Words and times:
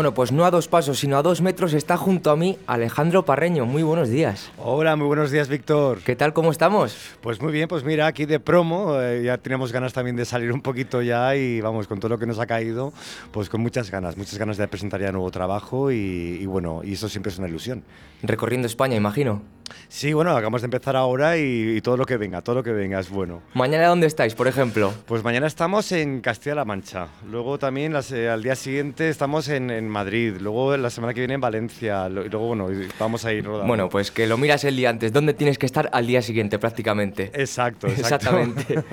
Bueno, 0.00 0.14
pues 0.14 0.32
no 0.32 0.46
a 0.46 0.50
dos 0.50 0.66
pasos, 0.66 0.98
sino 0.98 1.18
a 1.18 1.22
dos 1.22 1.42
metros 1.42 1.74
está 1.74 1.98
junto 1.98 2.30
a 2.30 2.36
mí 2.36 2.56
Alejandro 2.66 3.26
Parreño. 3.26 3.66
Muy 3.66 3.82
buenos 3.82 4.08
días. 4.08 4.50
Hola, 4.56 4.96
muy 4.96 5.06
buenos 5.06 5.30
días, 5.30 5.50
Víctor. 5.50 5.98
¿Qué 5.98 6.16
tal? 6.16 6.32
¿Cómo 6.32 6.52
estamos? 6.52 6.96
Pues 7.20 7.42
muy 7.42 7.52
bien, 7.52 7.68
pues 7.68 7.84
mira, 7.84 8.06
aquí 8.06 8.24
de 8.24 8.40
promo, 8.40 8.98
eh, 8.98 9.22
ya 9.22 9.36
teníamos 9.36 9.72
ganas 9.72 9.92
también 9.92 10.16
de 10.16 10.24
salir 10.24 10.52
un 10.52 10.62
poquito 10.62 11.02
ya 11.02 11.36
y 11.36 11.60
vamos, 11.60 11.86
con 11.86 12.00
todo 12.00 12.08
lo 12.08 12.18
que 12.18 12.24
nos 12.24 12.38
ha 12.38 12.46
caído, 12.46 12.94
pues 13.30 13.50
con 13.50 13.60
muchas 13.60 13.90
ganas, 13.90 14.16
muchas 14.16 14.38
ganas 14.38 14.56
de 14.56 14.66
presentar 14.68 15.02
ya 15.02 15.12
nuevo 15.12 15.30
trabajo 15.30 15.92
y, 15.92 16.38
y 16.40 16.46
bueno, 16.46 16.80
y 16.82 16.94
eso 16.94 17.06
siempre 17.10 17.30
es 17.30 17.38
una 17.38 17.48
ilusión. 17.48 17.84
Recorriendo 18.22 18.68
España, 18.68 18.96
imagino. 18.96 19.42
Sí, 19.88 20.12
bueno, 20.12 20.30
acabamos 20.32 20.62
de 20.62 20.66
empezar 20.66 20.96
ahora 20.96 21.36
y, 21.36 21.76
y 21.76 21.80
todo 21.80 21.96
lo 21.96 22.04
que 22.06 22.16
venga, 22.16 22.42
todo 22.42 22.56
lo 22.56 22.62
que 22.62 22.72
venga 22.72 23.00
es 23.00 23.10
bueno. 23.10 23.42
Mañana, 23.54 23.86
¿dónde 23.88 24.06
estáis, 24.06 24.34
por 24.34 24.48
ejemplo? 24.48 24.92
Pues 25.06 25.22
mañana 25.24 25.46
estamos 25.46 25.90
en 25.92 26.20
Castilla-La 26.20 26.64
Mancha, 26.64 27.08
luego 27.30 27.58
también 27.58 27.92
las, 27.92 28.10
eh, 28.12 28.28
al 28.28 28.42
día 28.42 28.56
siguiente 28.56 29.08
estamos 29.08 29.48
en, 29.48 29.70
en 29.70 29.88
Madrid, 29.88 30.36
luego 30.40 30.76
la 30.76 30.90
semana 30.90 31.14
que 31.14 31.20
viene 31.20 31.34
en 31.34 31.40
Valencia, 31.40 32.08
lo- 32.08 32.24
y 32.24 32.28
luego 32.28 32.46
bueno, 32.48 32.68
vamos 32.98 33.24
a 33.24 33.32
ir 33.32 33.44
rodando. 33.44 33.66
Bueno, 33.66 33.88
pues 33.88 34.10
que 34.10 34.26
lo 34.26 34.36
miras 34.38 34.64
el 34.64 34.76
día 34.76 34.90
antes. 34.90 35.12
¿Dónde 35.12 35.34
tienes 35.34 35.58
que 35.58 35.66
estar 35.66 35.88
al 35.92 36.06
día 36.06 36.22
siguiente, 36.22 36.58
prácticamente? 36.58 37.30
Exacto, 37.34 37.86
exacto. 37.88 38.38
Exactamente. 38.40 38.84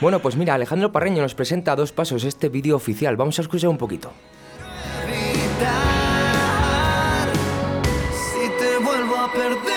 bueno, 0.00 0.20
pues 0.20 0.36
mira, 0.36 0.54
Alejandro 0.54 0.92
Parreño 0.92 1.22
nos 1.22 1.34
presenta 1.34 1.72
a 1.72 1.76
dos 1.76 1.92
pasos 1.92 2.24
este 2.24 2.48
vídeo 2.48 2.76
oficial. 2.76 3.16
Vamos 3.16 3.38
a 3.38 3.42
escuchar 3.42 3.70
un 3.70 3.78
poquito. 3.78 4.12
evitar 6.38 7.28
si 8.12 8.48
te 8.58 8.78
vuelvo 8.84 9.16
a 9.16 9.32
perder, 9.32 9.67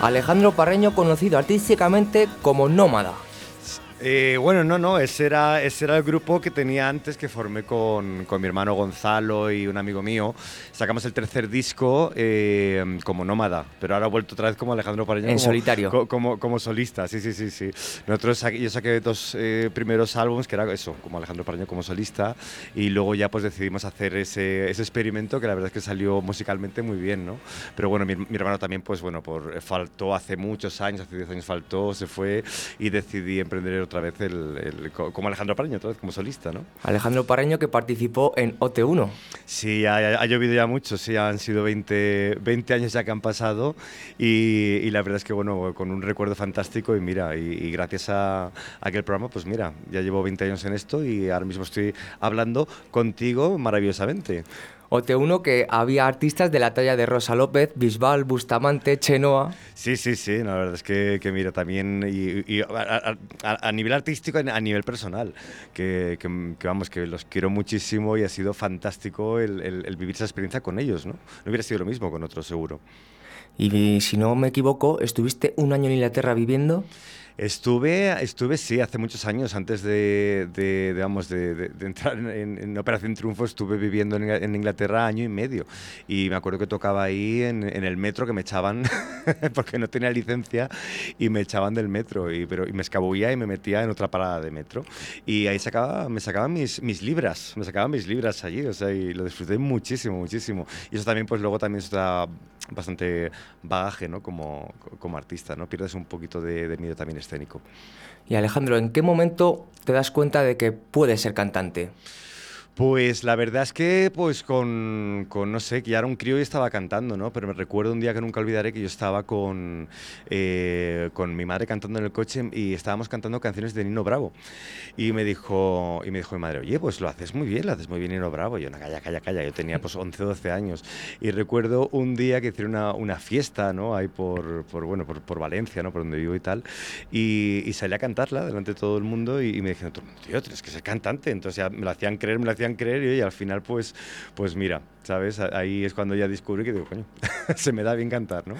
Alejandro 0.00 0.52
Parreño, 0.52 0.94
conocido 0.94 1.38
artísticamente 1.38 2.28
como 2.42 2.68
Nómada. 2.68 3.12
Eh, 3.98 4.36
bueno, 4.38 4.62
no, 4.62 4.76
no, 4.78 4.98
ese 4.98 5.24
era, 5.24 5.62
ese 5.62 5.86
era 5.86 5.96
el 5.96 6.02
grupo 6.02 6.38
que 6.38 6.50
tenía 6.50 6.86
antes 6.86 7.16
que 7.16 7.30
formé 7.30 7.62
con, 7.62 8.26
con 8.26 8.42
mi 8.42 8.46
hermano 8.46 8.74
Gonzalo 8.74 9.50
y 9.50 9.66
un 9.66 9.78
amigo 9.78 10.02
mío. 10.02 10.34
Sacamos 10.70 11.06
el 11.06 11.14
tercer 11.14 11.48
disco 11.48 12.12
eh, 12.14 12.98
como 13.04 13.24
nómada, 13.24 13.64
pero 13.80 13.94
ahora 13.94 14.06
he 14.06 14.10
vuelto 14.10 14.34
otra 14.34 14.48
vez 14.48 14.56
como 14.58 14.74
Alejandro 14.74 15.06
Pareño. 15.06 15.28
En 15.28 15.36
como- 15.36 15.44
solitario. 15.46 15.90
co- 15.90 16.06
Como, 16.06 16.38
como 16.38 16.58
solista, 16.58 17.08
sí, 17.08 17.20
sí, 17.22 17.32
sí. 17.32 17.50
sí. 17.50 17.70
Nosotros 18.06 18.44
yo 18.60 18.68
saqué 18.68 19.00
dos 19.00 19.34
eh, 19.38 19.70
primeros 19.72 20.14
álbumes, 20.16 20.46
que 20.46 20.56
era 20.56 20.70
eso, 20.70 20.94
como 21.02 21.16
Alejandro 21.16 21.44
Pareño 21.44 21.66
como 21.66 21.82
solista, 21.82 22.36
y 22.74 22.90
luego 22.90 23.14
ya 23.14 23.30
pues 23.30 23.44
decidimos 23.44 23.86
hacer 23.86 24.14
ese, 24.16 24.70
ese 24.70 24.82
experimento 24.82 25.40
que 25.40 25.46
la 25.46 25.54
verdad 25.54 25.68
es 25.68 25.72
que 25.72 25.80
salió 25.80 26.20
musicalmente 26.20 26.82
muy 26.82 26.98
bien, 26.98 27.24
¿no? 27.24 27.38
Pero 27.74 27.88
bueno, 27.88 28.04
mi, 28.04 28.14
mi 28.14 28.26
hermano 28.36 28.58
también, 28.58 28.82
pues 28.82 29.00
bueno, 29.00 29.22
por, 29.22 29.58
faltó 29.62 30.14
hace 30.14 30.36
muchos 30.36 30.82
años, 30.82 31.00
hace 31.00 31.16
10 31.16 31.30
años 31.30 31.46
faltó, 31.46 31.94
se 31.94 32.06
fue 32.06 32.44
y 32.78 32.90
decidí 32.90 33.40
emprender 33.40 33.85
otra 33.86 34.00
vez 34.00 34.20
el, 34.20 34.58
el- 34.58 34.92
co- 34.92 35.12
como 35.12 35.28
Alejandro 35.28 35.56
Pareño, 35.56 35.78
otra 35.78 35.88
vez 35.90 35.98
como 35.98 36.12
solista, 36.12 36.52
¿no? 36.52 36.64
Alejandro 36.82 37.24
Parreño 37.24 37.58
que 37.58 37.66
participó 37.68 38.32
en 38.36 38.58
OT1. 38.58 39.08
Sí, 39.46 39.86
ha, 39.86 39.96
ha- 39.96 40.20
ha 40.20 40.26
llovido 40.26 40.54
ya 40.54 40.66
mucho, 40.66 40.98
sí, 40.98 41.16
han 41.16 41.38
sido 41.38 41.62
20, 41.64 42.36
20 42.40 42.74
años 42.74 42.92
ya 42.92 43.02
que 43.04 43.10
han 43.10 43.20
pasado 43.20 43.74
y, 44.18 44.76
y 44.82 44.90
la 44.90 45.02
verdad 45.02 45.16
es 45.16 45.24
que, 45.24 45.32
bueno, 45.32 45.72
con 45.74 45.90
un 45.90 46.02
recuerdo 46.02 46.34
fantástico 46.34 46.94
y 46.96 47.00
mira, 47.00 47.36
y, 47.36 47.40
y 47.52 47.70
gracias 47.70 48.08
a, 48.08 48.46
a 48.46 48.50
aquel 48.80 49.02
programa, 49.04 49.28
pues 49.28 49.46
mira, 49.46 49.72
ya 49.90 50.00
llevo 50.02 50.22
20 50.22 50.44
años 50.44 50.64
en 50.64 50.72
esto 50.74 51.04
y 51.04 51.30
ahora 51.30 51.46
mismo 51.46 51.62
estoy 51.64 51.94
hablando 52.20 52.68
contigo 52.90 53.58
maravillosamente. 53.58 54.44
OT1 54.90 55.42
que 55.42 55.66
había 55.68 56.06
artistas 56.06 56.50
de 56.52 56.58
la 56.58 56.72
talla 56.74 56.96
de 56.96 57.06
Rosa 57.06 57.34
López, 57.34 57.70
Bisbal, 57.74 58.24
Bustamante, 58.24 58.98
Chenoa. 58.98 59.54
Sí, 59.74 59.96
sí, 59.96 60.14
sí, 60.16 60.38
la 60.38 60.54
verdad 60.54 60.74
es 60.74 60.82
que, 60.82 61.18
que 61.20 61.32
mira, 61.32 61.52
también 61.52 62.04
y, 62.08 62.44
y 62.52 62.60
a, 62.62 63.16
a- 63.42 63.72
nivel 63.72 63.92
artístico, 63.92 64.38
a 64.38 64.60
nivel 64.60 64.82
personal, 64.84 65.34
que, 65.74 66.16
que- 66.20 66.54
que 66.58 66.66
vamos, 66.68 66.88
que 66.90 67.06
los 67.06 67.24
quiero 67.24 67.50
muchísimo 67.50 68.16
y 68.16 68.22
ha 68.22 68.28
sido 68.28 68.54
fantástico 68.54 69.38
el, 69.40 69.60
el- 69.62 69.86
el 69.86 69.96
vivir 69.96 70.14
esa 70.14 70.24
experiencia 70.24 70.60
con 70.60 70.78
ellos, 70.78 71.04
¿no? 71.06 71.12
No 71.12 71.18
hubiera 71.50 71.62
sido 71.62 71.80
lo 71.80 71.86
mismo 71.86 72.10
con 72.10 72.22
otros, 72.22 72.46
seguro. 72.46 72.80
Y 73.58 74.00
si 74.02 74.16
no 74.16 74.34
me 74.34 74.48
equivoco, 74.48 75.00
estuviste 75.00 75.54
un 75.56 75.72
año 75.72 75.86
en 75.86 75.92
Inglaterra 75.94 76.34
viviendo. 76.34 76.84
Estuve, 77.38 78.12
estuve, 78.22 78.56
sí, 78.56 78.80
hace 78.80 78.96
muchos 78.96 79.26
años, 79.26 79.54
antes 79.54 79.82
de, 79.82 80.48
de, 80.54 80.94
vamos, 80.98 81.28
de, 81.28 81.54
de- 81.54 81.86
entrar 81.86 82.16
en, 82.16 82.56
en 82.58 82.78
Operación 82.78 83.12
Triunfo, 83.14 83.44
estuve 83.44 83.76
viviendo 83.76 84.16
en, 84.16 84.30
en 84.30 84.54
Inglaterra 84.54 85.06
año 85.06 85.22
y 85.22 85.28
medio. 85.28 85.66
Y 86.08 86.30
me 86.30 86.36
acuerdo 86.36 86.58
que 86.58 86.66
tocaba 86.66 87.02
ahí 87.02 87.42
en, 87.42 87.62
en 87.62 87.84
el 87.84 87.98
metro, 87.98 88.24
que 88.26 88.32
me 88.32 88.40
echaban, 88.40 88.84
porque 89.54 89.78
no 89.78 89.86
tenía 89.86 90.10
licencia, 90.10 90.70
y 91.18 91.28
me 91.28 91.42
echaban 91.42 91.74
del 91.74 91.88
metro. 91.88 92.32
Y, 92.32 92.46
pero, 92.46 92.66
y 92.66 92.72
me 92.72 92.80
escabullía 92.80 93.30
y 93.30 93.36
me 93.36 93.46
metía 93.46 93.82
en 93.82 93.90
otra 93.90 94.10
parada 94.10 94.40
de 94.40 94.50
metro. 94.50 94.82
Y 95.26 95.46
ahí 95.46 95.58
sacaba, 95.58 96.08
me 96.08 96.20
sacaban 96.20 96.54
mis, 96.54 96.80
mis 96.82 97.02
libras, 97.02 97.52
me 97.56 97.64
sacaban 97.66 97.90
mis 97.90 98.06
libras 98.06 98.44
allí, 98.44 98.64
o 98.64 98.72
sea, 98.72 98.90
y 98.90 99.12
lo 99.12 99.24
disfruté 99.24 99.58
muchísimo, 99.58 100.16
muchísimo. 100.16 100.66
Y 100.90 100.96
eso 100.96 101.04
también, 101.04 101.26
pues 101.26 101.42
luego 101.42 101.58
también 101.58 101.84
está 101.84 102.26
bastante 102.70 103.30
bagaje, 103.62 104.08
¿no? 104.08 104.22
Como, 104.22 104.74
como 104.98 105.16
artista, 105.16 105.56
¿no? 105.56 105.68
Pierdes 105.68 105.94
un 105.94 106.04
poquito 106.04 106.40
de, 106.40 106.68
de 106.68 106.76
miedo 106.76 106.96
también 106.96 107.18
escénico. 107.18 107.60
Y 108.28 108.34
Alejandro, 108.34 108.76
¿en 108.76 108.90
qué 108.90 109.02
momento 109.02 109.66
te 109.84 109.92
das 109.92 110.10
cuenta 110.10 110.42
de 110.42 110.56
que 110.56 110.72
puedes 110.72 111.20
ser 111.20 111.34
cantante? 111.34 111.90
Pues 112.76 113.24
la 113.24 113.36
verdad 113.36 113.62
es 113.62 113.72
que, 113.72 114.12
pues 114.14 114.42
con, 114.42 115.24
con, 115.30 115.50
no 115.50 115.60
sé, 115.60 115.82
que 115.82 115.92
ya 115.92 115.98
era 115.98 116.06
un 116.06 116.14
crío 116.14 116.38
y 116.38 116.42
estaba 116.42 116.68
cantando, 116.68 117.16
¿no? 117.16 117.32
Pero 117.32 117.46
me 117.46 117.54
recuerdo 117.54 117.94
un 117.94 118.00
día 118.00 118.12
que 118.12 118.20
nunca 118.20 118.40
olvidaré 118.40 118.70
que 118.70 118.82
yo 118.82 118.86
estaba 118.86 119.22
con, 119.22 119.88
eh, 120.28 121.08
con 121.14 121.34
mi 121.34 121.46
madre 121.46 121.66
cantando 121.66 121.98
en 121.98 122.04
el 122.04 122.12
coche 122.12 122.50
y 122.52 122.74
estábamos 122.74 123.08
cantando 123.08 123.40
canciones 123.40 123.72
de 123.72 123.82
Nino 123.82 124.04
Bravo. 124.04 124.30
Y 124.98 125.12
me 125.12 125.24
dijo, 125.24 126.02
y 126.04 126.10
me 126.10 126.18
dijo 126.18 126.34
mi 126.34 126.42
madre, 126.42 126.58
oye, 126.58 126.78
pues 126.78 127.00
lo 127.00 127.08
haces 127.08 127.34
muy 127.34 127.46
bien, 127.48 127.64
lo 127.64 127.72
haces 127.72 127.88
muy 127.88 127.98
bien 127.98 128.12
Nino 128.12 128.30
Bravo. 128.30 128.58
Y 128.58 128.64
yo, 128.64 128.68
no, 128.68 128.78
calla, 128.78 129.00
calla, 129.00 129.22
calla. 129.22 129.42
Yo 129.42 129.54
tenía 129.54 129.80
pues 129.80 129.96
11 129.96 130.22
o 130.24 130.26
12 130.26 130.50
años. 130.50 130.84
Y 131.22 131.30
recuerdo 131.30 131.88
un 131.92 132.14
día 132.14 132.42
que 132.42 132.48
hicieron 132.48 132.72
una, 132.72 132.92
una 132.92 133.16
fiesta, 133.16 133.72
¿no? 133.72 133.96
Ahí 133.96 134.08
por, 134.08 134.66
por 134.66 134.84
bueno, 134.84 135.06
por, 135.06 135.22
por 135.22 135.38
Valencia, 135.38 135.82
¿no? 135.82 135.92
Por 135.92 136.02
donde 136.02 136.18
vivo 136.18 136.34
y 136.34 136.40
tal. 136.40 136.62
Y, 137.10 137.72
salí 137.72 137.94
a 137.94 137.98
cantarla 137.98 138.44
delante 138.44 138.74
de 138.74 138.78
todo 138.78 138.98
el 138.98 139.04
mundo 139.04 139.40
y, 139.40 139.56
y 139.56 139.62
me 139.62 139.70
dijeron, 139.70 139.94
tío, 140.26 140.42
tienes 140.42 140.60
que 140.60 140.70
ser 140.70 140.82
cantante. 140.82 141.30
Entonces 141.30 141.56
ya 141.56 141.70
me 141.70 141.80
lo 141.80 141.90
hacían 141.90 142.18
creer, 142.18 142.38
me 142.38 142.44
lo 142.44 142.50
hacían 142.50 142.65
creer 142.74 143.02
y, 143.02 143.08
oye, 143.08 143.22
al 143.22 143.32
final 143.32 143.62
pues, 143.62 143.94
pues 144.34 144.56
mira, 144.56 144.82
¿sabes? 145.02 145.38
Ahí 145.38 145.84
es 145.84 145.94
cuando 145.94 146.14
ya 146.14 146.28
descubrí 146.28 146.64
que 146.64 146.72
digo, 146.72 146.86
coño, 146.86 147.04
se 147.56 147.72
me 147.72 147.82
da 147.82 147.94
bien 147.94 148.10
cantar, 148.10 148.46
¿no? 148.48 148.54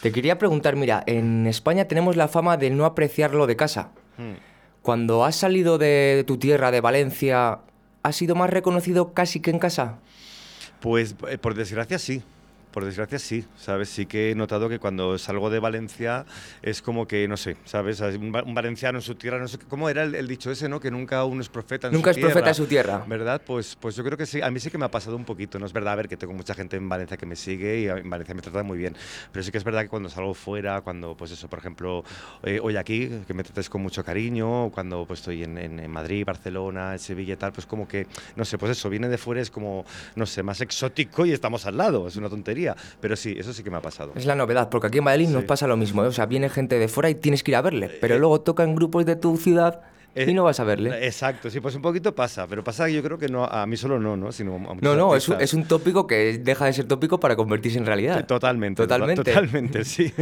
Te 0.00 0.10
quería 0.10 0.38
preguntar, 0.38 0.76
mira, 0.76 1.02
en 1.06 1.46
España 1.46 1.86
tenemos 1.86 2.16
la 2.16 2.28
fama 2.28 2.56
de 2.56 2.70
no 2.70 2.84
apreciar 2.84 3.34
lo 3.34 3.46
de 3.46 3.56
casa. 3.56 3.90
Hmm. 4.18 4.34
Cuando 4.82 5.24
has 5.24 5.36
salido 5.36 5.78
de 5.78 6.24
tu 6.26 6.38
tierra, 6.38 6.72
de 6.72 6.80
Valencia, 6.80 7.60
¿has 8.02 8.16
sido 8.16 8.34
más 8.34 8.50
reconocido 8.50 9.14
casi 9.14 9.40
que 9.40 9.50
en 9.50 9.60
casa? 9.60 9.98
Pues 10.80 11.14
eh, 11.28 11.38
por 11.38 11.54
desgracia 11.54 11.98
sí. 11.98 12.22
Por 12.72 12.84
desgracia 12.84 13.18
sí, 13.18 13.44
¿sabes? 13.56 13.90
Sí 13.90 14.06
que 14.06 14.30
he 14.30 14.34
notado 14.34 14.68
que 14.68 14.78
cuando 14.78 15.18
salgo 15.18 15.50
de 15.50 15.58
Valencia 15.58 16.24
es 16.62 16.80
como 16.80 17.06
que, 17.06 17.28
no 17.28 17.36
sé, 17.36 17.56
¿sabes? 17.64 18.00
Un, 18.00 18.32
va- 18.34 18.42
un 18.42 18.54
valenciano 18.54 18.98
en 18.98 19.02
su 19.02 19.14
tierra, 19.14 19.38
no 19.38 19.46
sé, 19.46 19.58
¿cómo 19.68 19.88
era 19.90 20.02
el, 20.04 20.14
el 20.14 20.26
dicho 20.26 20.50
ese, 20.50 20.68
no? 20.68 20.80
Que 20.80 20.90
nunca 20.90 21.24
uno 21.24 21.42
es 21.42 21.48
profeta 21.50 21.88
en 21.88 21.92
Nunca 21.92 22.12
su 22.14 22.20
es 22.20 22.24
profeta 22.24 22.38
tierra. 22.40 22.48
en 22.50 22.54
su 22.54 22.66
tierra. 22.66 23.04
¿Verdad? 23.06 23.42
Pues, 23.44 23.76
pues 23.78 23.94
yo 23.94 24.02
creo 24.04 24.16
que 24.16 24.24
sí. 24.26 24.40
A 24.40 24.50
mí 24.50 24.58
sí 24.58 24.70
que 24.70 24.78
me 24.78 24.86
ha 24.86 24.90
pasado 24.90 25.16
un 25.16 25.24
poquito, 25.26 25.58
¿no? 25.58 25.66
Es 25.66 25.72
verdad, 25.74 25.92
a 25.92 25.96
ver, 25.96 26.08
que 26.08 26.16
tengo 26.16 26.32
mucha 26.32 26.54
gente 26.54 26.76
en 26.78 26.88
Valencia 26.88 27.16
que 27.18 27.26
me 27.26 27.36
sigue 27.36 27.80
y 27.80 27.88
en 27.88 28.08
Valencia 28.08 28.34
me 28.34 28.40
trata 28.42 28.62
muy 28.62 28.78
bien. 28.78 28.96
Pero 29.32 29.42
sí 29.42 29.52
que 29.52 29.58
es 29.58 29.64
verdad 29.64 29.82
que 29.82 29.88
cuando 29.88 30.08
salgo 30.08 30.32
fuera, 30.32 30.80
cuando, 30.80 31.14
pues 31.14 31.30
eso, 31.32 31.48
por 31.48 31.58
ejemplo, 31.58 32.04
eh, 32.42 32.58
hoy 32.62 32.76
aquí, 32.76 33.10
que 33.26 33.34
me 33.34 33.44
trates 33.44 33.68
con 33.68 33.82
mucho 33.82 34.02
cariño, 34.02 34.70
cuando 34.70 35.04
pues 35.06 35.20
estoy 35.20 35.42
en, 35.44 35.58
en- 35.58 35.78
en 35.78 35.90
Madrid, 35.90 36.24
Barcelona, 36.24 36.92
en 36.94 36.98
Sevilla 36.98 37.34
y 37.34 37.36
tal, 37.36 37.52
pues 37.52 37.66
como 37.66 37.86
que, 37.86 38.06
no 38.36 38.44
sé, 38.46 38.56
pues 38.56 38.72
eso, 38.72 38.88
viene 38.88 39.08
de 39.08 39.18
fuera, 39.18 39.42
es 39.42 39.50
como, 39.50 39.84
no 40.16 40.24
sé, 40.24 40.42
más 40.42 40.60
exótico 40.62 41.26
y 41.26 41.32
estamos 41.32 41.66
al 41.66 41.76
lado, 41.76 42.08
es 42.08 42.16
una 42.16 42.30
tontería. 42.30 42.61
Pero 43.00 43.16
sí, 43.16 43.34
eso 43.38 43.52
sí 43.52 43.62
que 43.62 43.70
me 43.70 43.76
ha 43.78 43.82
pasado. 43.82 44.12
Es 44.14 44.26
la 44.26 44.34
novedad, 44.34 44.68
porque 44.68 44.86
aquí 44.88 44.98
en 44.98 45.04
Valladolid 45.04 45.28
nos 45.30 45.44
pasa 45.44 45.66
lo 45.66 45.76
mismo. 45.76 46.04
¿eh? 46.04 46.08
O 46.08 46.12
sea, 46.12 46.26
viene 46.26 46.48
gente 46.48 46.78
de 46.78 46.88
fuera 46.88 47.10
y 47.10 47.14
tienes 47.14 47.42
que 47.42 47.50
ir 47.50 47.56
a 47.56 47.62
verle, 47.62 47.88
pero 48.00 48.18
luego 48.18 48.40
tocan 48.40 48.74
grupos 48.74 49.04
de 49.06 49.16
tu 49.16 49.36
ciudad 49.36 49.80
y 50.14 50.20
Eh, 50.20 50.34
no 50.34 50.44
vas 50.44 50.60
a 50.60 50.64
verle. 50.64 51.06
Exacto, 51.06 51.48
sí, 51.48 51.60
pues 51.60 51.74
un 51.74 51.80
poquito 51.80 52.14
pasa, 52.14 52.46
pero 52.46 52.62
pasa 52.62 52.84
que 52.84 52.92
yo 52.92 53.02
creo 53.02 53.16
que 53.16 53.28
no, 53.28 53.46
a 53.46 53.64
mí 53.66 53.78
solo 53.78 53.98
no, 53.98 54.14
¿no? 54.14 54.30
Sino 54.30 54.56
a 54.56 54.74
No, 54.82 54.94
no, 54.94 55.16
es 55.16 55.26
un, 55.26 55.36
artistas. 55.36 55.40
es 55.42 55.54
un 55.54 55.64
tópico 55.64 56.06
que 56.06 56.36
deja 56.38 56.66
de 56.66 56.74
ser 56.74 56.84
tópico 56.84 57.18
para 57.18 57.34
convertirse 57.34 57.78
en 57.78 57.86
realidad. 57.86 58.26
Totalmente, 58.26 58.82
Totalmente. 58.82 59.24
Totalmente, 59.24 59.84
sí. 59.86 60.12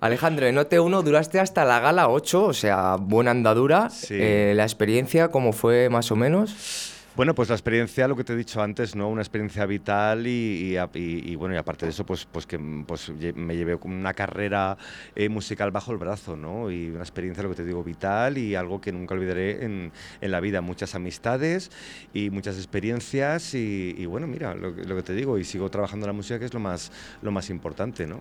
Alejandro, 0.00 0.46
en 0.46 0.56
OT1 0.56 1.02
duraste 1.02 1.40
hasta 1.40 1.64
la 1.64 1.80
gala 1.80 2.10
8, 2.10 2.44
o 2.44 2.52
sea, 2.52 2.96
buena 3.00 3.30
andadura. 3.30 3.88
Sí. 3.88 4.14
Eh, 4.18 4.52
la 4.54 4.64
experiencia, 4.64 5.28
¿cómo 5.28 5.54
fue 5.54 5.88
más 5.88 6.10
o 6.12 6.16
menos? 6.16 6.92
Bueno, 7.16 7.34
pues 7.34 7.48
la 7.48 7.56
experiencia, 7.56 8.06
lo 8.06 8.14
que 8.14 8.22
te 8.22 8.32
he 8.32 8.36
dicho 8.36 8.62
antes, 8.62 8.94
¿no? 8.94 9.08
Una 9.08 9.20
experiencia 9.20 9.66
vital 9.66 10.28
y, 10.28 10.76
y 10.94 11.34
bueno, 11.34 11.54
y 11.54 11.58
aparte 11.58 11.84
de 11.84 11.90
eso, 11.90 12.06
pues, 12.06 12.24
pues 12.24 12.46
que 12.46 12.58
pues, 12.58 13.12
me 13.34 13.56
llevé 13.56 13.74
una 13.82 14.14
carrera 14.14 14.78
eh, 15.16 15.28
musical 15.28 15.72
bajo 15.72 15.90
el 15.90 15.98
brazo, 15.98 16.36
¿no? 16.36 16.70
Y 16.70 16.88
una 16.88 17.00
experiencia, 17.00 17.42
lo 17.42 17.50
que 17.50 17.56
te 17.56 17.64
digo, 17.64 17.82
vital 17.82 18.38
y 18.38 18.54
algo 18.54 18.80
que 18.80 18.92
nunca 18.92 19.14
olvidaré 19.14 19.64
en, 19.64 19.92
en 20.20 20.30
la 20.30 20.38
vida. 20.38 20.60
Muchas 20.60 20.94
amistades 20.94 21.72
y 22.14 22.30
muchas 22.30 22.56
experiencias 22.56 23.54
y, 23.54 24.06
bueno, 24.06 24.28
mira, 24.28 24.54
lo, 24.54 24.70
lo 24.70 24.96
que 24.96 25.02
te 25.02 25.12
digo, 25.12 25.36
y 25.36 25.44
sigo 25.44 25.68
trabajando 25.68 26.06
en 26.06 26.10
la 26.10 26.16
música, 26.16 26.38
que 26.38 26.44
es 26.44 26.54
lo 26.54 26.60
más, 26.60 26.92
lo 27.22 27.32
más 27.32 27.50
importante, 27.50 28.06
¿no? 28.06 28.20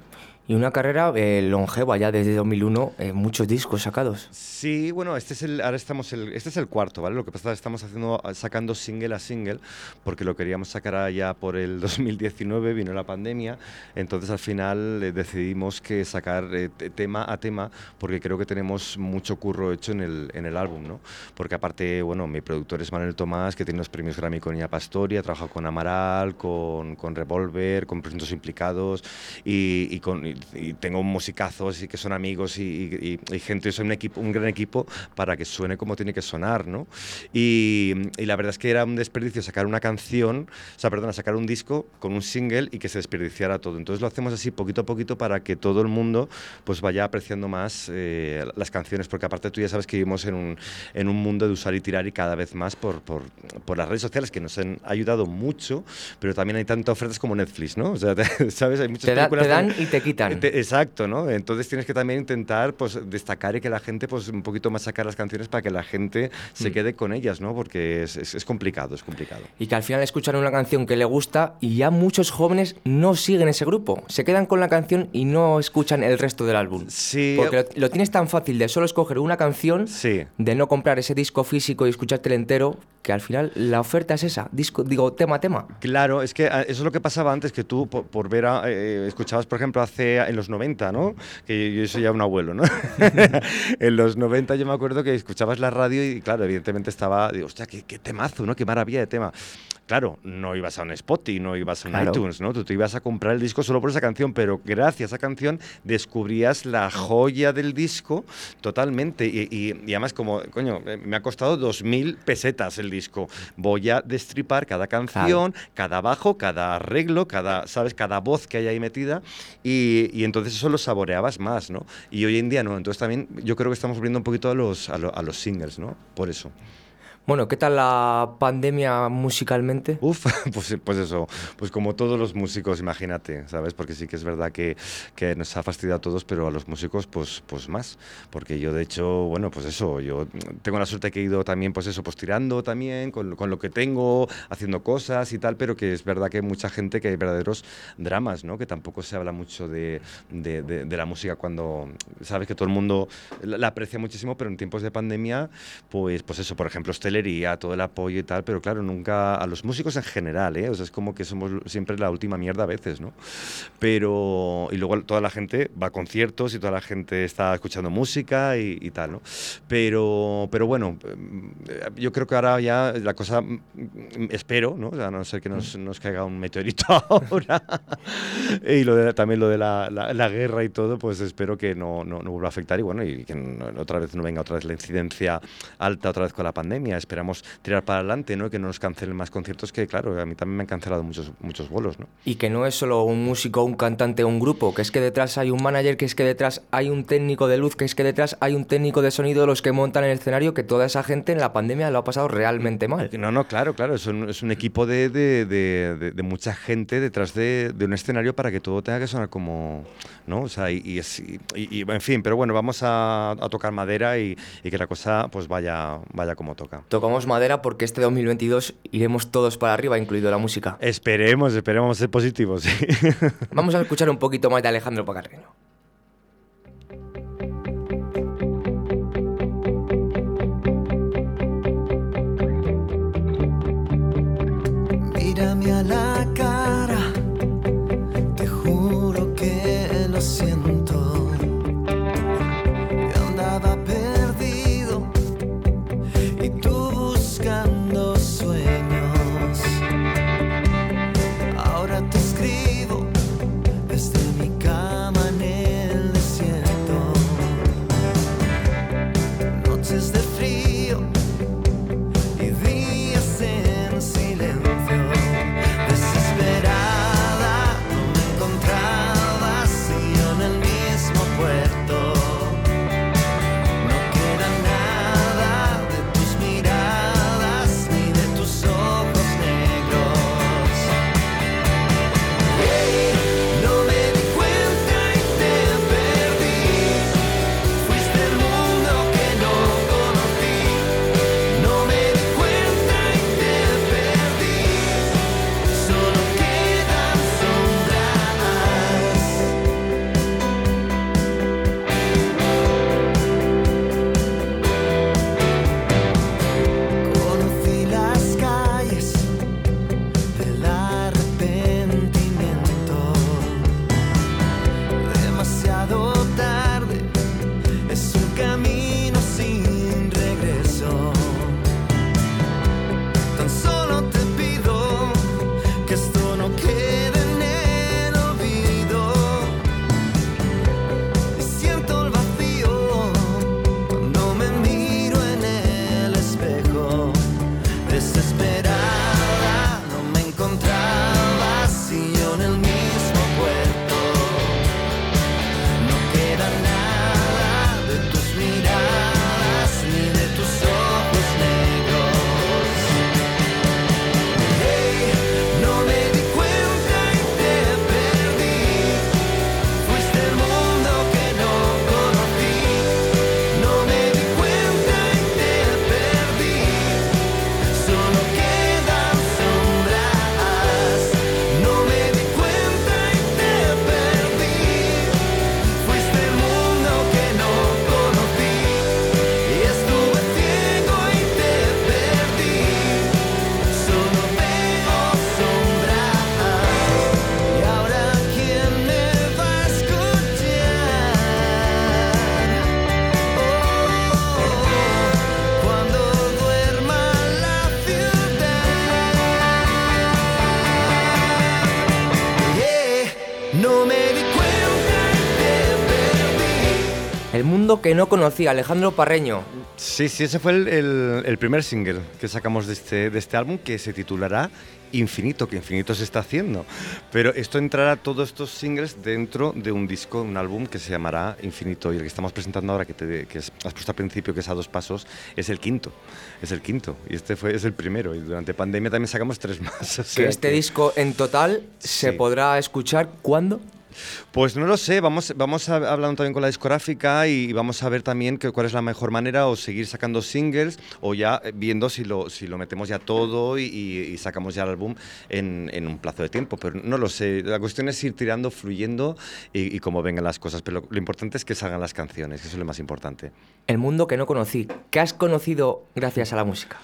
Y 0.50 0.56
una 0.56 0.72
carrera 0.72 1.14
eh, 1.16 1.44
longeva 1.48 1.96
ya 1.98 2.12
desde 2.12 2.34
2001, 2.34 2.94
eh, 2.98 3.14
muchos 3.14 3.48
discos 3.48 3.84
sacados. 3.84 4.30
Sí, 4.32 4.90
bueno, 4.90 5.16
este 5.16 5.36
es 5.36 5.44
el, 5.44 5.62
ahora 5.62 5.78
estamos 5.78 6.12
este 6.12 6.50
es 6.50 6.58
el 6.58 6.66
cuarto, 6.66 7.04
¿vale? 7.04 7.16
Lo 7.16 7.24
que 7.24 7.32
pasa 7.32 7.50
es 7.50 7.54
que 7.54 7.60
estamos 7.60 7.84
haciendo, 7.84 8.20
sacando 8.34 8.74
single 8.74 9.14
a 9.14 9.20
single, 9.20 9.60
porque 10.04 10.26
lo 10.26 10.36
queríamos 10.36 10.70
sacar 10.70 10.96
allá 10.96 11.36
por 11.36 11.56
el 11.56 11.80
2019, 11.82 12.74
vino 12.74 12.94
la 12.94 13.04
pandemia, 13.04 13.60
entonces 13.94 14.32
al 14.32 14.40
final 14.40 15.04
eh, 15.04 15.12
decidimos 15.12 15.82
que 15.82 16.04
sacar 16.04 16.46
eh, 16.56 16.70
te- 16.76 16.90
tema 16.90 17.32
a 17.32 17.38
tema, 17.38 17.70
porque 18.00 18.20
creo 18.20 18.40
que 18.40 18.48
tenemos 18.48 18.98
mucho 18.98 19.36
curro 19.36 19.72
hecho 19.72 19.92
en 19.92 20.02
el, 20.02 20.32
en 20.34 20.48
el 20.48 20.58
álbum, 20.58 20.82
¿no? 20.88 21.00
Porque 21.36 21.54
aparte, 21.54 22.02
bueno, 22.02 22.26
mi 22.26 22.42
productor 22.42 22.82
es 22.82 22.92
Manuel 22.92 23.14
Tomás, 23.14 23.56
que 23.56 23.66
tiene 23.66 23.78
los 23.78 23.90
premios 23.90 24.18
Grammy 24.18 24.40
con 24.40 24.56
Ina 24.56 24.68
Pastori, 24.68 25.16
ha 25.18 25.22
trabajado 25.22 25.52
con 25.52 25.68
Amaral, 25.68 26.36
con, 26.36 26.96
con 26.96 27.14
Revolver, 27.14 27.86
con 27.86 28.02
Presuntos 28.02 28.32
Implicados, 28.32 29.04
y, 29.46 29.88
y 29.92 30.00
con, 30.00 30.26
y, 30.26 30.39
y 30.54 30.74
tengo 30.74 31.04
musicazos 31.04 31.82
y 31.84 31.88
que 31.88 31.98
son 31.98 32.12
amigos 32.14 32.58
y, 32.58 32.64
y- 32.64 33.20
y- 33.32 33.36
y 33.36 33.40
gente, 33.40 33.72
soy 33.72 33.86
un, 33.86 33.92
equipo, 33.92 34.22
un 34.22 34.32
gran 34.32 34.48
equipo 34.48 34.86
para 35.16 35.36
que 35.38 35.46
suene 35.46 35.78
como 35.78 35.96
tiene 35.96 36.14
que 36.14 36.22
sonar, 36.22 36.68
¿no? 36.68 36.88
Y, 37.34 37.94
y 38.18 38.26
la 38.26 38.36
verdad 38.36 38.52
es 38.52 38.58
que 38.58 38.70
era 38.70 38.84
un 38.86 38.96
desperdicio 38.96 39.42
sacar 39.42 39.66
una 39.66 39.80
canción, 39.80 40.48
o 40.76 40.80
sea, 40.80 40.90
perdona, 40.90 41.14
sacar 41.14 41.36
un 41.36 41.46
disco 41.46 41.88
con 42.00 42.14
un 42.14 42.22
single 42.22 42.70
y 42.72 42.80
que 42.80 42.90
se 42.90 42.98
desperdiciara 43.00 43.60
todo. 43.60 43.78
Entonces 43.78 44.02
lo 44.02 44.08
hacemos 44.08 44.34
así 44.34 44.52
poquito 44.52 44.82
a 44.82 44.86
poquito 44.86 45.18
para 45.18 45.42
que 45.42 45.56
todo 45.56 45.82
el 45.82 45.88
mundo 45.88 46.30
pues 46.64 46.82
vaya 46.82 47.04
apreciando 47.04 47.48
más 47.48 47.90
eh, 47.92 48.46
las 48.56 48.72
canciones, 48.72 49.08
porque 49.08 49.26
aparte 49.26 49.52
tú 49.52 49.62
ya 49.62 49.70
sabes 49.70 49.86
que 49.88 49.98
vivimos 49.98 50.26
en 50.26 50.34
un, 50.36 50.58
en 50.94 51.08
un 51.08 51.16
mundo 51.16 51.46
de 51.48 51.54
usar 51.54 51.74
y 51.76 51.82
tirar 51.82 52.08
y 52.08 52.12
cada 52.12 52.36
vez 52.36 52.56
más 52.56 52.76
por, 52.76 53.02
por, 53.02 53.24
por 53.66 53.78
las 53.78 53.88
redes 53.88 54.02
sociales 54.02 54.32
que 54.32 54.40
nos 54.40 54.58
han 54.58 54.80
ayudado 54.84 55.26
mucho, 55.26 55.84
pero 56.20 56.34
también 56.34 56.58
hay 56.58 56.66
tantas 56.66 56.94
ofertas 56.94 57.20
como 57.20 57.36
Netflix, 57.36 57.78
¿no? 57.78 57.92
O 57.92 57.98
sea, 57.98 58.16
te- 58.16 58.52
¿sabes? 58.52 58.80
Hay 58.80 58.88
muchas 58.88 59.06
Te, 59.06 59.16
da- 59.16 59.30
te 59.30 59.36
dan 59.48 59.68
también- 59.68 59.84
y 59.84 59.86
te 59.92 60.02
quitan. 60.02 60.29
Te- 60.38 60.58
exacto, 60.60 61.08
¿no? 61.08 61.30
Entonces 61.30 61.68
tienes 61.68 61.86
que 61.86 61.94
también 61.94 62.20
intentar 62.20 62.74
pues, 62.74 63.00
destacar 63.10 63.56
y 63.56 63.62
que 63.62 63.70
la 63.70 63.80
gente 63.80 64.08
pues 64.08 64.28
un 64.28 64.42
poquito 64.44 64.70
más 64.72 64.84
sacar 64.84 65.06
las 65.06 65.16
canciones 65.16 65.48
para 65.48 65.62
que 65.62 65.70
la 65.72 65.84
gente 65.84 66.32
se 66.54 66.70
Mm. 66.70 66.74
quede 66.74 66.94
con 66.94 67.14
ellas, 67.14 67.42
¿no? 67.42 67.54
Porque 67.56 68.04
es, 68.04 68.18
es- 68.18 68.36
es 68.36 68.46
complicado, 68.46 68.96
es 68.96 69.04
complicado. 69.04 69.42
Y 69.60 69.68
que 69.68 69.76
al 69.76 69.84
final 69.84 70.02
escuchan 70.04 70.36
una 70.36 70.52
canción 70.52 70.86
que 70.86 70.96
le 70.96 71.06
gusta 71.06 71.56
y 71.60 71.76
ya 71.78 71.90
muchos 71.90 72.32
jóvenes 72.32 72.76
no 72.84 73.16
siguen 73.16 73.48
ese 73.48 73.66
grupo. 73.66 74.04
Se 74.08 74.24
quedan 74.24 74.46
con 74.46 74.60
la 74.60 74.68
canción 74.70 75.10
y 75.14 75.26
no 75.26 75.60
escuchan 75.60 76.04
el 76.04 76.18
resto 76.20 76.46
del 76.46 76.56
álbum. 76.56 76.86
Sí, 76.88 77.36
Porque 77.38 77.58
lo, 77.58 77.64
lo 77.76 77.90
tienes 77.90 78.12
tan 78.12 78.28
fácil 78.28 78.58
de 78.60 78.68
solo 78.70 78.86
escoger 78.86 79.20
una 79.20 79.38
canción, 79.38 79.88
sí. 79.88 80.24
de 80.38 80.56
no 80.56 80.68
comprar 80.68 81.00
ese 81.00 81.16
disco 81.16 81.44
físico 81.44 81.88
y 81.88 81.90
escuchártelo 81.90 82.36
entero, 82.36 82.78
que 83.02 83.14
al 83.14 83.22
final 83.22 83.52
la 83.56 83.80
oferta 83.80 84.14
es 84.14 84.24
esa, 84.24 84.50
disco, 84.52 84.84
digo, 84.84 85.14
tema 85.14 85.38
a 85.38 85.40
tema. 85.40 85.68
Claro, 85.80 86.22
es 86.22 86.34
que 86.34 86.48
ah, 86.48 86.62
eso 86.64 86.72
es 86.74 86.80
lo 86.82 86.92
que 86.92 87.00
pasaba 87.00 87.32
antes, 87.32 87.52
que 87.54 87.64
tú 87.64 87.88
por, 87.88 88.04
por 88.06 88.28
ver, 88.28 88.46
a- 88.46 88.64
eh, 88.68 89.08
escuchabas, 89.08 89.46
por 89.46 89.58
ejemplo, 89.58 89.82
hace 89.82 90.19
en 90.28 90.36
los 90.36 90.50
90, 90.50 90.92
¿no? 90.92 91.16
Que 91.46 91.74
yo, 91.74 91.82
yo 91.82 91.88
soy 91.88 92.04
ya 92.04 92.12
un 92.12 92.22
abuelo, 92.22 92.54
¿no? 92.54 92.64
en 93.80 93.96
los 93.96 94.18
90 94.18 94.56
yo 94.56 94.66
me 94.66 94.74
acuerdo 94.74 95.04
que 95.04 95.14
escuchabas 95.14 95.60
la 95.60 95.70
radio 95.70 96.04
y, 96.04 96.22
claro, 96.22 96.44
evidentemente 96.44 96.90
estaba, 96.90 97.32
digo, 97.32 97.48
hostia, 97.48 97.66
qué, 97.66 97.84
qué 97.84 98.00
temazo, 98.00 98.46
¿no? 98.46 98.56
Qué 98.56 98.66
maravilla 98.66 99.00
de 99.00 99.08
tema. 99.08 99.32
Claro, 99.90 100.20
no 100.22 100.56
ibas 100.56 100.78
a 100.78 100.84
un 100.84 100.92
Spotify, 100.92 101.40
no 101.40 101.58
ibas 101.58 101.84
a 101.84 101.88
un 101.88 101.94
Claro. 101.96 102.12
iTunes, 102.12 102.40
¿no? 102.42 102.54
Tú 102.54 102.64
te 102.64 102.74
ibas 102.76 102.94
a 102.94 103.00
comprar 103.02 103.34
el 103.34 103.40
disco 103.42 103.64
solo 103.64 103.82
por 103.82 103.90
esa 103.90 104.00
canción, 104.00 104.34
pero 104.36 104.62
gracias 104.64 105.12
a 105.12 105.16
esa 105.16 105.18
canción 105.18 105.60
descubrías 105.84 106.68
la 106.68 106.92
joya 106.92 107.54
del 107.54 107.74
disco 107.74 108.24
totalmente. 108.62 109.26
Y, 109.26 109.48
y- 109.50 109.82
y 109.88 109.94
además, 109.96 110.14
como, 110.14 110.44
coño, 110.52 110.80
eh, 110.86 110.98
me 111.04 111.16
ha 111.16 111.24
costado 111.24 111.58
2.000 111.58 112.18
pesetas 112.24 112.78
el 112.78 112.92
disco. 112.92 113.30
Voy 113.58 113.90
a 113.90 114.02
destripar 114.02 114.68
cada 114.68 114.86
canción, 114.86 115.56
cada 115.74 116.02
bajo, 116.02 116.38
cada 116.38 116.76
arreglo, 116.76 117.28
cada, 117.28 117.66
¿sabes? 117.66 117.96
Cada 117.96 118.20
voz 118.20 118.46
que 118.46 118.58
hay 118.58 118.68
ahí 118.68 118.80
metida. 118.80 119.24
Y, 119.64 120.12
y 120.14 120.24
entonces 120.24 120.54
eso 120.54 120.70
lo 120.70 120.78
saboreabas 120.78 121.40
más, 121.40 121.72
¿no? 121.72 121.88
Y 122.12 122.26
hoy 122.26 122.38
en 122.38 122.50
día 122.50 122.62
no. 122.64 122.78
Entonces 122.78 123.00
también 123.00 123.28
yo 123.44 123.56
creo 123.56 123.72
que 123.72 123.74
estamos 123.74 123.98
volviendo 123.98 124.20
un 124.20 124.24
poquito 124.24 124.52
a 124.52 124.54
los, 124.54 124.88
a, 124.92 125.00
lo- 125.00 125.16
a 125.16 125.24
los 125.24 125.36
singles, 125.40 125.80
¿no? 125.80 125.98
Por 126.14 126.30
eso. 126.30 126.52
Bueno, 127.30 127.48
¿qué 127.48 127.58
tal 127.58 127.76
la 127.76 128.38
pandemia 128.40 129.08
musicalmente? 129.08 130.00
Uf, 130.02 130.26
pues, 130.52 130.76
pues 130.84 130.98
eso, 130.98 131.28
pues 131.58 131.70
como 131.70 131.94
todos 131.94 132.18
los 132.20 132.34
músicos, 132.34 132.80
imagínate, 132.80 133.48
¿sabes? 133.48 133.76
Porque 133.76 133.94
sí 133.94 134.08
que 134.08 134.16
es 134.16 134.24
verdad 134.24 134.52
que, 134.52 134.76
que 135.16 135.36
nos 135.36 135.56
ha 135.56 135.62
fastidiado 135.62 135.98
a 135.98 136.02
todos, 136.02 136.26
pero 136.26 136.48
a 136.48 136.52
los 136.52 136.68
músicos 136.68 137.06
pues, 137.06 137.44
pues 137.46 137.70
más. 137.70 138.00
Porque 138.32 138.60
yo 138.60 138.74
de 138.74 138.82
hecho, 138.82 139.26
bueno, 139.26 139.52
pues 139.52 139.68
eso, 139.68 140.00
yo 140.00 140.26
tengo 140.64 140.80
la 140.80 140.88
suerte 140.88 141.12
que 141.12 141.20
he 141.20 141.24
ido 141.24 141.44
también, 141.44 141.72
pues 141.72 141.86
eso, 141.86 142.02
pues 142.02 142.16
tirando 142.16 142.64
también 142.64 143.12
con, 143.12 143.36
con 143.36 143.52
lo 143.52 143.60
que 143.60 143.70
tengo, 143.70 144.28
haciendo 144.50 144.82
cosas 144.82 145.32
y 145.32 145.38
tal, 145.38 145.56
pero 145.56 145.76
que 145.76 145.94
es 145.94 146.04
verdad 146.04 146.32
que 146.32 146.38
hay 146.38 146.44
mucha 146.44 146.68
gente 146.72 147.00
que 147.00 147.10
hay 147.10 147.16
verdaderos 147.16 147.64
dramas, 148.00 148.44
¿no? 148.44 148.58
Que 148.58 148.66
tampoco 148.66 149.04
se 149.04 149.16
habla 149.16 149.32
mucho 149.32 149.68
de, 149.68 150.02
de, 150.32 150.64
de- 150.64 150.86
de 150.86 150.98
la 150.98 151.06
música 151.06 151.36
cuando, 151.36 151.90
sabes 152.22 152.48
que 152.48 152.56
todo 152.56 152.68
el 152.68 152.74
mundo 152.74 153.08
la, 153.44 153.60
la 153.60 153.68
aprecia 153.68 154.00
muchísimo, 154.00 154.36
pero 154.36 154.50
en 154.50 154.58
tiempos 154.58 154.82
de 154.82 154.90
pandemia, 154.90 155.52
pues, 155.92 156.24
pues 156.24 156.40
eso, 156.40 156.56
por 156.56 156.66
ejemplo, 156.66 156.92
hostelería, 157.20 157.58
todo 157.58 157.74
el 157.74 157.82
apoyo 157.82 158.20
y 158.20 158.24
tal, 158.24 158.44
pero 158.44 158.62
claro, 158.62 158.82
nunca 158.82 159.36
a 159.36 159.46
los 159.48 159.64
músicos 159.66 159.96
en 159.98 160.04
general, 160.04 160.56
¿eh? 160.58 160.70
O 160.70 160.74
sea, 160.76 160.84
es 160.86 160.92
como 160.92 161.14
que 161.14 161.26
somos 161.26 161.52
siempre 161.66 161.98
la 161.98 162.10
última 162.10 162.38
mierda 162.38 162.64
a 162.64 162.66
veces, 162.66 163.02
¿no? 163.02 163.12
Pero, 163.80 164.68
y 164.72 164.78
luego 164.78 165.02
toda 165.04 165.22
la 165.22 165.30
gente 165.30 165.70
va 165.82 165.88
a 165.88 165.90
conciertos 165.92 166.54
y 166.54 166.60
toda 166.60 166.72
la 166.72 166.82
gente 166.82 167.24
está 167.26 167.54
escuchando 167.54 167.90
música 167.90 168.58
y, 168.58 168.78
y 168.82 168.92
tal, 168.92 169.12
¿no? 169.14 169.22
Pero, 169.68 170.48
pero 170.52 170.66
bueno, 170.68 170.98
eh, 171.68 171.90
yo 171.98 172.12
creo 172.12 172.26
que 172.28 172.36
ahora 172.36 172.60
ya 172.60 172.94
la 173.02 173.14
cosa, 173.14 173.42
mm, 173.42 173.60
espero, 174.32 174.76
¿no? 174.78 174.90
O 174.90 174.96
sea, 174.96 175.08
a 175.08 175.12
no 175.12 175.24
ser 175.26 175.42
que 175.42 175.50
nos, 175.50 175.78
nos 175.78 176.00
caiga 176.00 176.24
un 176.24 176.40
meteorito 176.40 176.86
ahora, 177.10 177.62
y 178.68 178.84
lo 178.84 178.96
de- 178.96 179.14
también 179.14 179.40
lo 179.40 179.50
de 179.50 179.58
la, 179.58 179.90
la- 179.92 180.14
la 180.14 180.30
guerra 180.30 180.64
y 180.64 180.70
todo, 180.70 180.98
pues 180.98 181.20
espero 181.20 181.58
que 181.58 181.76
no, 181.76 182.04
no, 182.04 182.22
no 182.22 182.32
vuelva 182.32 182.48
a 182.48 182.50
afectar 182.50 182.80
y 182.80 182.84
bueno, 182.84 183.04
y 183.04 183.26
que 183.26 183.36
no- 183.36 183.66
otra 183.82 184.00
vez 184.00 184.16
no 184.16 184.24
venga 184.24 184.42
otra 184.42 184.56
vez 184.56 184.66
la 184.66 184.74
incidencia 184.74 185.42
alta 185.78 186.10
otra 186.10 186.24
vez 186.24 186.34
con 186.34 186.46
la 186.46 186.54
pandemia. 186.54 186.98
Esperamos 187.10 187.44
tirar 187.64 187.84
para 187.84 188.00
adelante, 188.00 188.36
¿no? 188.38 188.46
Y 188.46 188.50
que 188.52 188.60
no 188.60 188.68
nos 188.68 188.80
cancelen 188.80 189.16
más 189.16 189.32
conciertos, 189.32 189.74
que 189.74 189.88
claro, 189.88 190.22
a 190.22 190.26
mí 190.26 190.36
también 190.36 190.58
me 190.58 190.64
han 190.64 190.68
cancelado 190.68 191.02
muchos, 191.02 191.32
muchos 191.40 191.68
bolos, 191.70 192.00
¿no? 192.00 192.08
Y 192.24 192.36
que 192.36 192.52
no 192.52 192.68
es 192.68 192.76
solo 192.76 193.04
un 193.04 193.26
músico, 193.26 193.64
un 193.64 193.74
cantante 193.74 194.24
o 194.24 194.28
un 194.28 194.40
grupo, 194.40 194.76
que 194.76 194.84
es 194.84 194.92
que 194.92 195.02
detrás 195.02 195.40
hay 195.40 195.50
un 195.50 195.64
manager, 195.64 195.98
que 195.98 196.06
es 196.06 196.14
que 196.14 196.24
detrás 196.24 196.62
hay 196.70 196.90
un 196.90 197.06
técnico 197.06 197.48
de 197.48 197.58
luz, 197.58 197.76
que 197.76 197.86
es 197.86 197.96
que 197.96 198.04
detrás 198.04 198.38
hay 198.42 198.54
un 198.54 198.66
técnico 198.66 199.02
de 199.02 199.10
sonido, 199.10 199.48
los 199.48 199.64
que 199.64 199.72
montan 199.72 200.04
el 200.04 200.12
escenario, 200.12 200.54
que 200.54 200.64
toda 200.64 200.86
esa 200.86 201.02
gente 201.02 201.32
en 201.32 201.40
la 201.40 201.52
pandemia 201.52 201.90
lo 201.90 201.98
ha 201.98 202.04
pasado 202.04 202.28
realmente 202.28 202.88
mal. 202.88 203.10
No, 203.18 203.32
no, 203.32 203.48
claro, 203.48 203.74
claro, 203.74 203.96
es 203.96 204.06
un, 204.06 204.30
es 204.30 204.44
un 204.44 204.52
equipo 204.52 204.86
de, 204.86 205.10
de, 205.10 205.46
de, 205.46 206.12
de, 206.12 206.24
mucha 206.24 206.54
gente 206.54 207.00
detrás 207.00 207.34
de, 207.34 207.74
un 207.82 207.94
escenario 207.94 208.36
para 208.36 208.52
que 208.52 208.60
todo 208.60 208.84
tenga 208.84 209.00
que 209.00 209.08
sonar 209.08 209.30
como, 209.30 209.84
¿no? 210.28 210.42
O 210.42 210.50
sea, 210.50 210.70
y, 210.70 210.82
y, 210.86 211.00
es, 211.00 211.20
y 211.56 211.82
en 211.82 212.02
fin, 212.02 212.22
pero 212.22 212.36
bueno, 212.36 212.54
vamos 212.54 212.84
a, 212.84 213.32
a 213.32 213.50
tocar 213.50 213.72
madera 213.72 214.18
y, 214.20 214.38
que 214.64 214.78
la 214.78 214.88
cosa 214.88 215.28
pues 215.32 215.48
vaya, 215.48 216.00
vaya 216.14 216.36
como 216.36 216.56
toca. 216.56 216.84
Tocamos 216.90 217.28
madera 217.28 217.62
porque 217.62 217.86
este 217.86 218.02
2022 218.02 218.74
iremos 218.92 219.30
todos 219.30 219.60
para 219.60 219.76
arriba, 219.76 220.00
incluido 220.00 220.32
la 220.32 220.40
música. 220.40 220.76
Esperemos, 220.82 221.54
esperemos 221.54 222.00
ser 222.00 222.10
positivos. 222.10 222.64
Sí. 222.64 222.88
Vamos 223.54 223.76
a 223.76 223.82
escuchar 223.82 224.10
un 224.10 224.18
poquito 224.18 224.50
más 224.50 224.64
de 224.64 224.70
Alejandro 224.70 225.06
Pacarreño. 225.06 225.54
Mírame 235.14 235.72
a 235.72 235.84
la 235.84 236.28
cara, 236.34 236.79
El 407.40 407.46
mundo 407.46 407.82
que 407.82 407.96
no 407.96 408.10
conocía, 408.10 408.52
Alejandro 408.52 408.92
Parreño. 408.92 409.44
Sí, 409.78 410.10
sí, 410.10 410.26
ese 410.26 410.40
fue 410.40 410.52
el, 410.52 410.68
el- 410.68 411.24
el 411.26 411.38
primer 411.38 411.64
single 411.64 412.02
que 412.20 412.28
sacamos 412.28 412.68
de 412.68 412.74
este, 412.74 413.10
de 413.10 413.18
este 413.18 413.38
álbum 413.38 413.58
que 413.58 413.80
se 413.80 413.94
titulará 413.94 414.50
Infinito, 414.92 415.48
que 415.48 415.56
Infinito 415.56 415.96
se 415.96 416.04
está 416.04 416.20
haciendo. 416.20 416.66
Pero 417.14 417.34
esto 417.34 417.58
entrará 417.58 417.96
todos 417.96 418.28
estos 418.28 418.50
singles 418.52 419.02
dentro 419.02 419.54
de 419.56 419.72
un 419.72 419.88
disco, 419.88 420.22
un 420.22 420.36
álbum 420.36 420.66
que 420.66 420.80
se 420.80 420.90
llamará 420.92 421.38
Infinito. 421.42 421.94
Y 421.94 421.96
el 421.96 422.02
que 422.02 422.08
estamos 422.10 422.34
presentando 422.34 422.74
ahora, 422.74 422.84
que, 422.84 422.94
te, 422.94 423.26
que 423.26 423.38
has 423.38 423.52
puesto 423.74 423.92
al 423.92 423.96
principio, 423.96 424.34
que 424.34 424.42
es 424.42 424.50
a 424.50 424.54
dos 424.54 424.68
pasos, 424.68 425.08
es 425.38 425.48
el 425.48 425.62
quinto. 425.62 425.94
Es 426.42 426.52
el 426.52 426.62
quinto. 426.62 426.98
Y 427.10 427.16
este 427.16 427.38
fue, 427.38 427.56
es 427.56 427.64
el 427.64 427.72
primero. 427.72 428.16
Y 428.16 428.20
durante 428.20 428.54
pandemia 428.54 428.92
también 428.92 429.08
sacamos 429.08 429.40
tres 429.40 429.62
más. 429.62 430.00
o 430.00 430.04
Que 430.14 430.28
este 430.28 430.50
que- 430.50 430.54
disco 430.56 430.92
en 430.98 431.14
total 431.14 431.64
se 431.78 432.12
podrá 432.12 432.58
escuchar 432.58 433.08
cuándo. 433.22 433.62
Pues 434.32 434.56
no 434.56 434.66
lo 434.66 434.78
sé, 434.78 435.02
vamos, 435.02 435.34
vamos 435.36 435.70
a, 435.70 435.76
hablando 435.76 436.16
también 436.18 436.34
con 436.34 436.42
la 436.42 436.48
discográfica 436.48 437.28
y, 437.28 437.54
vamos 437.54 437.82
a 437.84 437.90
ver 437.90 438.04
también 438.04 438.38
que, 438.38 438.52
cuál 438.52 438.66
es 438.66 438.74
la 438.74 438.82
mejor 438.82 439.12
manera 439.12 439.48
o 439.48 439.56
seguir 439.56 439.88
sacando 439.88 440.22
singles 440.22 440.80
o 441.02 441.14
ya 441.14 441.42
eh, 441.44 441.52
viendo 441.56 441.90
si 441.90 442.04
lo, 442.06 442.30
si 442.30 442.48
lo 442.48 442.58
metemos 442.58 442.90
ya 442.90 443.00
todo 443.00 443.58
y, 443.58 443.64
y- 443.64 444.18
sacamos 444.18 444.54
ya 444.56 444.64
el 444.64 444.70
álbum 444.70 444.96
en, 445.30 445.70
en 445.74 445.88
un 445.88 445.98
plazo 445.98 446.24
de 446.24 446.30
tiempo. 446.30 446.58
Pero 446.58 446.80
no 446.84 446.98
lo 446.98 447.10
sé, 447.10 447.42
la 447.44 447.60
cuestión 447.60 447.90
es 447.90 448.04
ir 448.04 448.14
tirando, 448.14 448.52
fluyendo 448.52 449.18
y, 449.54 449.76
y 449.76 449.80
cómo 449.80 450.02
vengan 450.02 450.24
las 450.24 450.40
cosas. 450.40 450.62
Pero 450.62 450.82
lo, 450.82 450.88
lo 450.90 450.98
importante 450.98 451.38
es 451.38 451.46
que 451.46 451.56
salgan 451.56 451.80
las 451.80 451.94
canciones, 451.94 452.42
que 452.42 452.48
eso 452.48 452.56
es 452.56 452.60
lo 452.60 452.66
más 452.66 452.80
importante. 452.80 453.32
El 453.68 453.78
mundo 453.78 454.08
que 454.08 454.18
no 454.18 454.26
conocí. 454.26 454.68
¿Qué 454.92 455.00
has 455.00 455.14
conocido 455.14 455.84
gracias 455.96 456.34
a 456.34 456.36
la 456.36 456.44
música? 456.44 456.78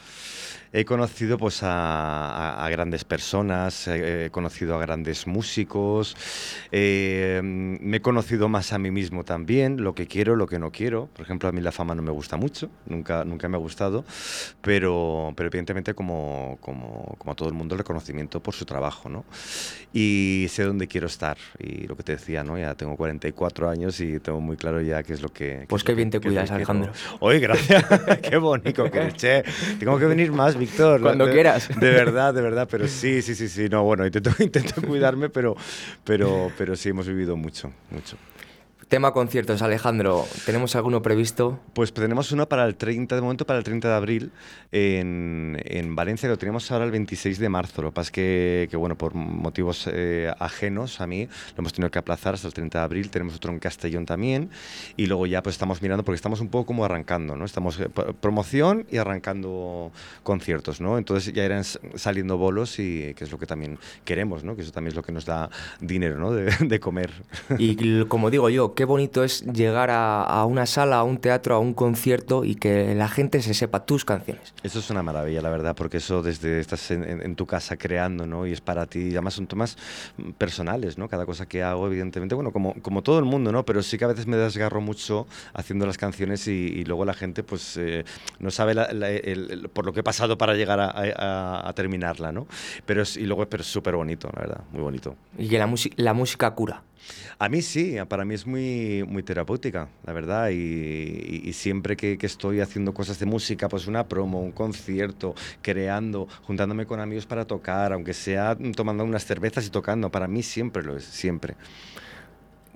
He 0.79 0.85
conocido 0.85 1.37
pues 1.37 1.63
a, 1.63 1.71
a- 1.71 2.65
a 2.65 2.69
grandes 2.69 3.03
personas, 3.05 3.87
he, 3.87 4.25
he 4.25 4.29
conocido 4.29 4.75
a 4.75 4.79
grandes 4.81 5.25
músicos, 5.27 6.15
eh, 6.71 7.39
me 7.43 7.97
he 7.97 8.01
conocido 8.01 8.49
más 8.49 8.73
a 8.73 8.77
mí 8.79 8.91
mismo 8.91 9.23
también, 9.23 9.81
lo 9.83 9.95
que 9.95 10.07
quiero, 10.07 10.35
lo 10.35 10.47
que 10.47 10.59
no 10.59 10.71
quiero. 10.71 11.07
Por 11.15 11.21
ejemplo, 11.25 11.47
a 11.49 11.51
mí 11.51 11.61
la 11.61 11.71
fama 11.71 11.95
no 11.95 12.01
me 12.01 12.11
gusta 12.11 12.37
mucho, 12.37 12.69
nunca, 12.87 13.23
nunca 13.23 13.47
me 13.47 13.55
ha 13.55 13.59
gustado, 13.59 14.03
pero, 14.61 15.33
pero 15.35 15.47
evidentemente 15.47 15.93
como, 15.93 16.57
como, 16.61 17.15
como 17.17 17.31
a 17.31 17.35
todo 17.35 17.47
el 17.49 17.55
mundo 17.55 17.75
el 17.75 17.79
reconocimiento 17.79 18.41
por 18.41 18.53
su 18.53 18.65
trabajo, 18.65 19.09
¿no? 19.09 19.23
Y 19.93 20.47
sé 20.49 20.63
dónde 20.63 20.87
quiero 20.87 21.07
estar 21.07 21.37
y 21.57 21.87
lo 21.87 21.95
que 21.95 22.03
te 22.03 22.11
decía, 22.13 22.43
¿no? 22.43 22.57
Ya 22.57 22.75
tengo 22.75 22.97
44 22.97 23.69
años 23.69 24.01
y 24.01 24.19
tengo 24.19 24.41
muy 24.41 24.57
claro 24.57 24.81
ya 24.81 25.03
qué 25.03 25.13
es 25.13 25.21
lo 25.21 25.29
que... 25.29 25.59
qué 25.61 25.65
Pues 25.69 25.81
es 25.81 25.85
qué 25.85 25.93
bien 25.93 26.09
te 26.09 26.19
cuidas. 26.19 26.51
Alejandro. 26.51 26.91
Oye, 27.21 27.39
gracias. 27.39 27.85
qué 28.21 28.37
bonito 28.37 28.91
que 28.91 29.11
che. 29.13 29.43
Tengo 29.79 29.97
que 29.97 30.05
venir 30.05 30.31
más, 30.33 30.57
Víctor. 30.65 31.01
Cuando 31.01 31.25
De- 31.25 31.33
quieras. 31.33 31.69
De 31.79 31.89
verdad, 31.91 32.33
de 32.33 32.41
verdad. 32.41 32.67
Pero 32.69 32.87
sí, 32.87 33.21
sí, 33.21 33.35
sí, 33.35 33.47
sí. 33.47 33.67
No, 33.69 33.83
bueno, 33.83 34.05
intento, 34.05 34.31
intento 34.39 34.81
cuidarme, 34.81 35.29
pero, 35.29 35.55
pero, 36.03 36.51
pero 36.57 36.75
sí 36.75 36.89
hemos 36.89 37.07
vivido 37.07 37.35
mucho, 37.35 37.71
mucho. 37.91 38.17
Tema 38.87 39.13
conciertos, 39.13 39.63
Alejandro. 39.63 40.27
¿Tenemos 40.45 40.75
alguno 40.75 41.01
previsto? 41.01 41.59
Pues 41.73 41.91
tenemos 41.91 42.31
uno 42.31 42.47
para 42.47 42.65
el 42.65 42.75
30, 42.75 43.15
de 43.15 43.21
momento 43.21 43.43
para 43.43 43.57
el 43.57 43.65
30 43.65 43.87
de 43.87 43.93
abril 43.95 44.31
en, 44.71 45.59
en 45.65 45.95
Valencia, 45.95 46.29
lo 46.29 46.37
teníamos 46.37 46.71
ahora 46.71 46.85
el 46.85 46.91
26 46.91 47.39
de 47.39 47.49
marzo. 47.49 47.81
Lo 47.81 47.89
que 47.89 47.95
pasa 47.95 48.07
es 48.09 48.11
que, 48.11 48.67
que, 48.69 48.77
bueno, 48.77 48.95
por 48.95 49.15
motivos 49.15 49.89
eh, 49.91 50.31
ajenos 50.37 51.01
a 51.01 51.07
mí, 51.07 51.25
lo 51.25 51.61
hemos 51.61 51.73
tenido 51.73 51.89
que 51.89 51.97
aplazar 51.97 52.35
hasta 52.35 52.47
el 52.47 52.53
30 52.53 52.77
de 52.77 52.85
abril. 52.85 53.09
Tenemos 53.09 53.35
otro 53.35 53.51
en 53.51 53.57
Castellón 53.57 54.05
también. 54.05 54.51
Y 54.97 55.07
luego 55.07 55.25
ya 55.25 55.41
pues 55.41 55.55
estamos 55.55 55.81
mirando, 55.81 56.03
porque 56.05 56.17
estamos 56.17 56.39
un 56.39 56.49
poco 56.49 56.67
como 56.67 56.85
arrancando, 56.85 57.35
¿no? 57.35 57.43
Estamos 57.43 57.79
eh, 57.79 57.89
promoción 58.21 58.85
y 58.91 58.97
arrancando 58.97 59.91
conciertos, 60.21 60.79
¿no? 60.79 60.99
Entonces 60.99 61.33
ya 61.33 61.43
irán 61.43 61.63
saliendo 61.63 62.37
bolos 62.37 62.77
y 62.77 63.15
que 63.15 63.23
es 63.23 63.31
lo 63.31 63.39
que 63.39 63.47
también 63.47 63.79
queremos, 64.03 64.43
¿no? 64.43 64.55
Que 64.55 64.61
eso 64.61 64.71
también 64.71 64.89
es 64.89 64.95
lo 64.95 65.01
que 65.01 65.11
nos 65.11 65.25
da 65.25 65.49
dinero, 65.81 66.19
¿no? 66.19 66.31
De, 66.31 66.53
de 66.59 66.79
comer. 66.79 67.11
Y 67.57 68.05
como 68.05 68.29
digo 68.29 68.47
yo, 68.51 68.74
qué 68.75 68.85
bonito 68.85 69.23
es 69.23 69.41
llegar 69.45 69.89
a, 69.89 70.21
a 70.23 70.45
una 70.45 70.65
sala, 70.65 70.97
a 70.97 71.03
un 71.03 71.17
teatro, 71.17 71.55
a 71.55 71.59
un 71.59 71.73
concierto 71.73 72.43
y 72.43 72.55
que 72.55 72.93
la 72.95 73.07
gente 73.07 73.41
se 73.41 73.53
sepa 73.53 73.85
tus 73.85 74.05
canciones. 74.05 74.53
Eso 74.63 74.79
es 74.79 74.89
una 74.89 75.01
maravilla, 75.01 75.41
la 75.41 75.49
verdad, 75.49 75.75
porque 75.75 75.97
eso 75.97 76.21
desde 76.21 76.59
estás 76.59 76.91
en, 76.91 77.35
tu 77.35 77.45
casa 77.45 77.77
creando, 77.77 78.27
¿no? 78.27 78.45
Y 78.45 78.51
es 78.51 78.61
para 78.61 78.85
ti, 78.85 78.99
y 78.99 79.11
además 79.11 79.33
son 79.35 79.47
temas 79.47 79.77
personales, 80.37 80.97
¿no? 80.97 81.07
Cada 81.09 81.25
cosa 81.25 81.45
que 81.47 81.63
hago, 81.63 81.87
evidentemente, 81.87 82.35
bueno, 82.35 82.51
como, 82.51 82.73
como 82.81 83.01
todo 83.01 83.19
el 83.19 83.25
mundo, 83.25 83.51
¿no? 83.51 83.65
Pero 83.65 83.81
sí 83.83 83.97
que 83.97 84.05
a 84.05 84.09
veces 84.09 84.27
me 84.27 84.37
desgarro 84.37 84.81
mucho 84.81 85.27
haciendo 85.53 85.85
las 85.85 85.97
canciones 85.97 86.47
y, 86.47 86.51
y 86.51 86.83
luego 86.85 87.05
la 87.05 87.13
gente, 87.13 87.43
pues, 87.43 87.77
eh, 87.77 88.03
no 88.39 88.51
sabe 88.51 88.73
la- 88.73 88.91
la- 88.91 89.09
el- 89.09 89.51
el- 89.51 89.69
por 89.69 89.85
lo 89.85 89.93
que 89.93 90.01
he 90.01 90.03
pasado 90.03 90.37
para 90.37 90.53
llegar 90.53 90.79
a, 90.79 90.89
a- 90.89 91.67
a 91.69 91.73
terminarla, 91.73 92.31
¿no? 92.31 92.47
Pero 92.85 93.01
es, 93.01 93.17
y 93.17 93.25
luego 93.25 93.47
es 93.49 93.65
súper 93.65 93.95
bonito, 93.95 94.29
la 94.35 94.41
verdad, 94.41 94.61
muy 94.71 94.81
bonito. 94.81 95.15
Y 95.37 95.47
que 95.47 95.57
la 95.97 96.13
música 96.13 96.51
cura. 96.51 96.81
A 97.37 97.49
mí 97.49 97.61
sí, 97.61 97.97
para 98.07 98.25
mí 98.25 98.33
es 98.33 98.47
muy, 98.47 99.03
muy 99.07 99.23
terapéutica, 99.23 99.89
la 100.05 100.13
verdad, 100.13 100.49
y, 100.49 101.51
siempre 101.53 101.95
que 101.95 102.17
estoy 102.21 102.59
haciendo 102.59 102.93
cosas 102.93 103.19
de 103.19 103.25
música, 103.25 103.69
pues 103.69 103.87
una 103.87 104.07
promo, 104.07 104.41
un 104.41 104.51
concierto, 104.51 105.35
creando, 105.61 106.27
juntándome 106.43 106.85
con 106.85 106.99
amigos 106.99 107.25
para 107.25 107.45
tocar, 107.45 107.93
aunque 107.93 108.13
sea 108.13 108.57
tomando 108.75 109.03
unas 109.03 109.25
cervezas 109.25 109.65
y 109.65 109.69
tocando, 109.69 110.09
para 110.09 110.27
mí 110.27 110.43
siempre 110.43 110.83
lo 110.83 110.97
es, 110.97 111.05
siempre. 111.05 111.55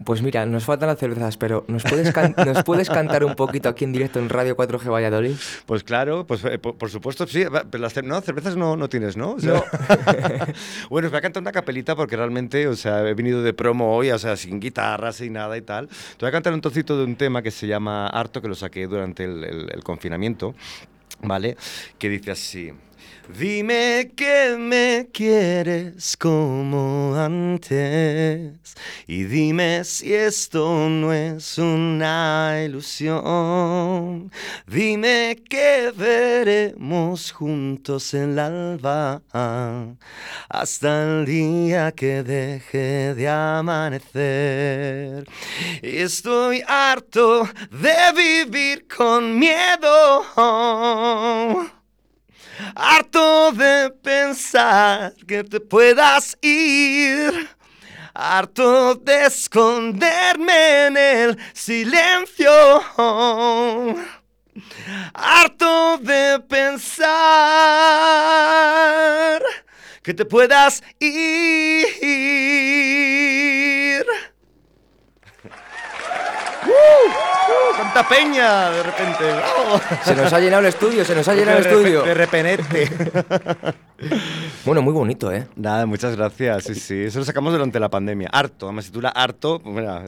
Pues 0.05 0.21
mira, 0.21 0.45
nos 0.45 0.63
faltan 0.63 0.87
las 0.87 0.97
cervezas, 0.97 1.35
pero 1.37 1.65
¿nos 1.67 1.83
puedes, 1.83 2.11
can- 2.13 2.33
¿nos 2.45 2.63
puedes 2.63 2.89
cantar 2.89 3.23
un 3.25 3.35
poquito 3.35 3.67
aquí 3.69 3.83
en 3.83 3.91
directo 3.91 4.19
en 4.19 4.29
Radio 4.29 4.55
4G 4.55 4.89
Valladolid? 4.91 5.33
Pues 5.65 5.83
claro, 5.83 6.25
pues 6.25 6.43
eh, 6.45 6.57
por, 6.57 6.77
por 6.77 6.89
supuesto, 6.89 7.27
sí, 7.27 7.43
pero 7.69 7.81
las 7.81 7.95
cer- 7.95 8.05
no, 8.05 8.19
cervezas 8.21 8.55
no, 8.55 8.77
no 8.77 8.87
tienes, 8.89 9.17
¿no? 9.17 9.31
O 9.33 9.39
sea, 9.39 9.61
bueno, 10.89 11.07
os 11.07 11.11
voy 11.11 11.17
a 11.17 11.21
cantar 11.21 11.41
una 11.41 11.51
capelita 11.51 11.95
porque 11.95 12.15
realmente, 12.15 12.67
o 12.67 12.75
sea, 12.75 13.07
he 13.07 13.13
venido 13.13 13.43
de 13.43 13.53
promo 13.53 13.95
hoy, 13.95 14.09
o 14.11 14.17
sea, 14.19 14.37
sin 14.37 14.59
guitarra, 14.59 15.11
sin 15.11 15.33
nada 15.33 15.57
y 15.57 15.61
tal. 15.61 15.87
Te 15.87 15.93
voy 16.21 16.29
a 16.29 16.31
cantar 16.31 16.53
un 16.53 16.61
trocito 16.61 16.97
de 16.97 17.03
un 17.03 17.15
tema 17.15 17.41
que 17.41 17.51
se 17.51 17.67
llama 17.67 18.07
Harto, 18.07 18.41
que 18.41 18.47
lo 18.47 18.55
saqué 18.55 18.87
durante 18.87 19.25
el, 19.25 19.43
el- 19.43 19.69
el 19.73 19.83
confinamiento, 19.83 20.55
¿vale? 21.21 21.57
Que 21.97 22.09
dice 22.09 22.31
así. 22.31 22.71
Dime 23.37 24.11
que 24.15 24.55
me 24.57 25.07
quieres 25.13 26.17
como 26.17 27.13
antes 27.15 28.73
y 29.05 29.25
dime 29.25 29.83
si 29.83 30.15
esto 30.15 30.89
no 30.89 31.13
es 31.13 31.59
una 31.59 32.59
ilusión. 32.65 34.31
Dime 34.65 35.37
que 35.47 35.93
veremos 35.95 37.31
juntos 37.31 38.15
el 38.15 38.39
alba 38.39 39.21
hasta 40.49 41.03
el 41.03 41.25
día 41.27 41.91
que 41.91 42.23
deje 42.23 43.13
de 43.13 43.29
amanecer. 43.29 45.27
Estoy 45.83 46.63
harto 46.67 47.47
de 47.69 47.93
vivir 48.15 48.87
con 48.87 49.37
miedo. 49.37 50.23
Harto 52.75 53.51
de 53.51 53.89
pensar 54.03 55.13
que 55.27 55.43
te 55.43 55.59
puedas 55.59 56.37
ir. 56.41 57.49
Harto 58.13 58.95
de 58.95 59.25
esconderme 59.25 60.87
en 60.87 60.97
el 60.97 61.37
silencio. 61.53 62.51
Harto 65.13 65.97
de 65.99 66.39
pensar 66.49 67.09
que 70.03 70.13
te 70.13 70.25
puedas 70.25 70.83
ir. 70.99 71.19
¡Cuánta 77.75 78.07
peña! 78.07 78.69
De 78.71 78.83
repente. 78.83 79.23
¡Bravo! 79.23 79.81
Se 80.03 80.15
nos 80.15 80.33
ha 80.33 80.39
llenado 80.39 80.61
el 80.61 80.67
estudio, 80.67 81.05
se 81.05 81.15
nos 81.15 81.27
ha 81.27 81.33
llenado 81.33 81.59
el 81.59 81.65
estudio. 81.65 82.03
De 82.03 82.13
repente. 82.13 82.89
Bueno, 84.65 84.81
muy 84.81 84.93
bonito, 84.93 85.31
¿eh? 85.31 85.47
Nada, 85.55 85.85
muchas 85.85 86.15
gracias. 86.15 86.65
Sí, 86.65 86.75
sí. 86.75 87.03
Eso 87.03 87.19
lo 87.19 87.25
sacamos 87.25 87.51
durante 87.51 87.79
la 87.79 87.89
pandemia. 87.89 88.29
Harto, 88.31 88.67
además 88.67 88.85
se 88.85 88.91
titula 88.91 89.09
Harto. 89.09 89.59
pues 89.59 89.75
mira. 89.75 90.03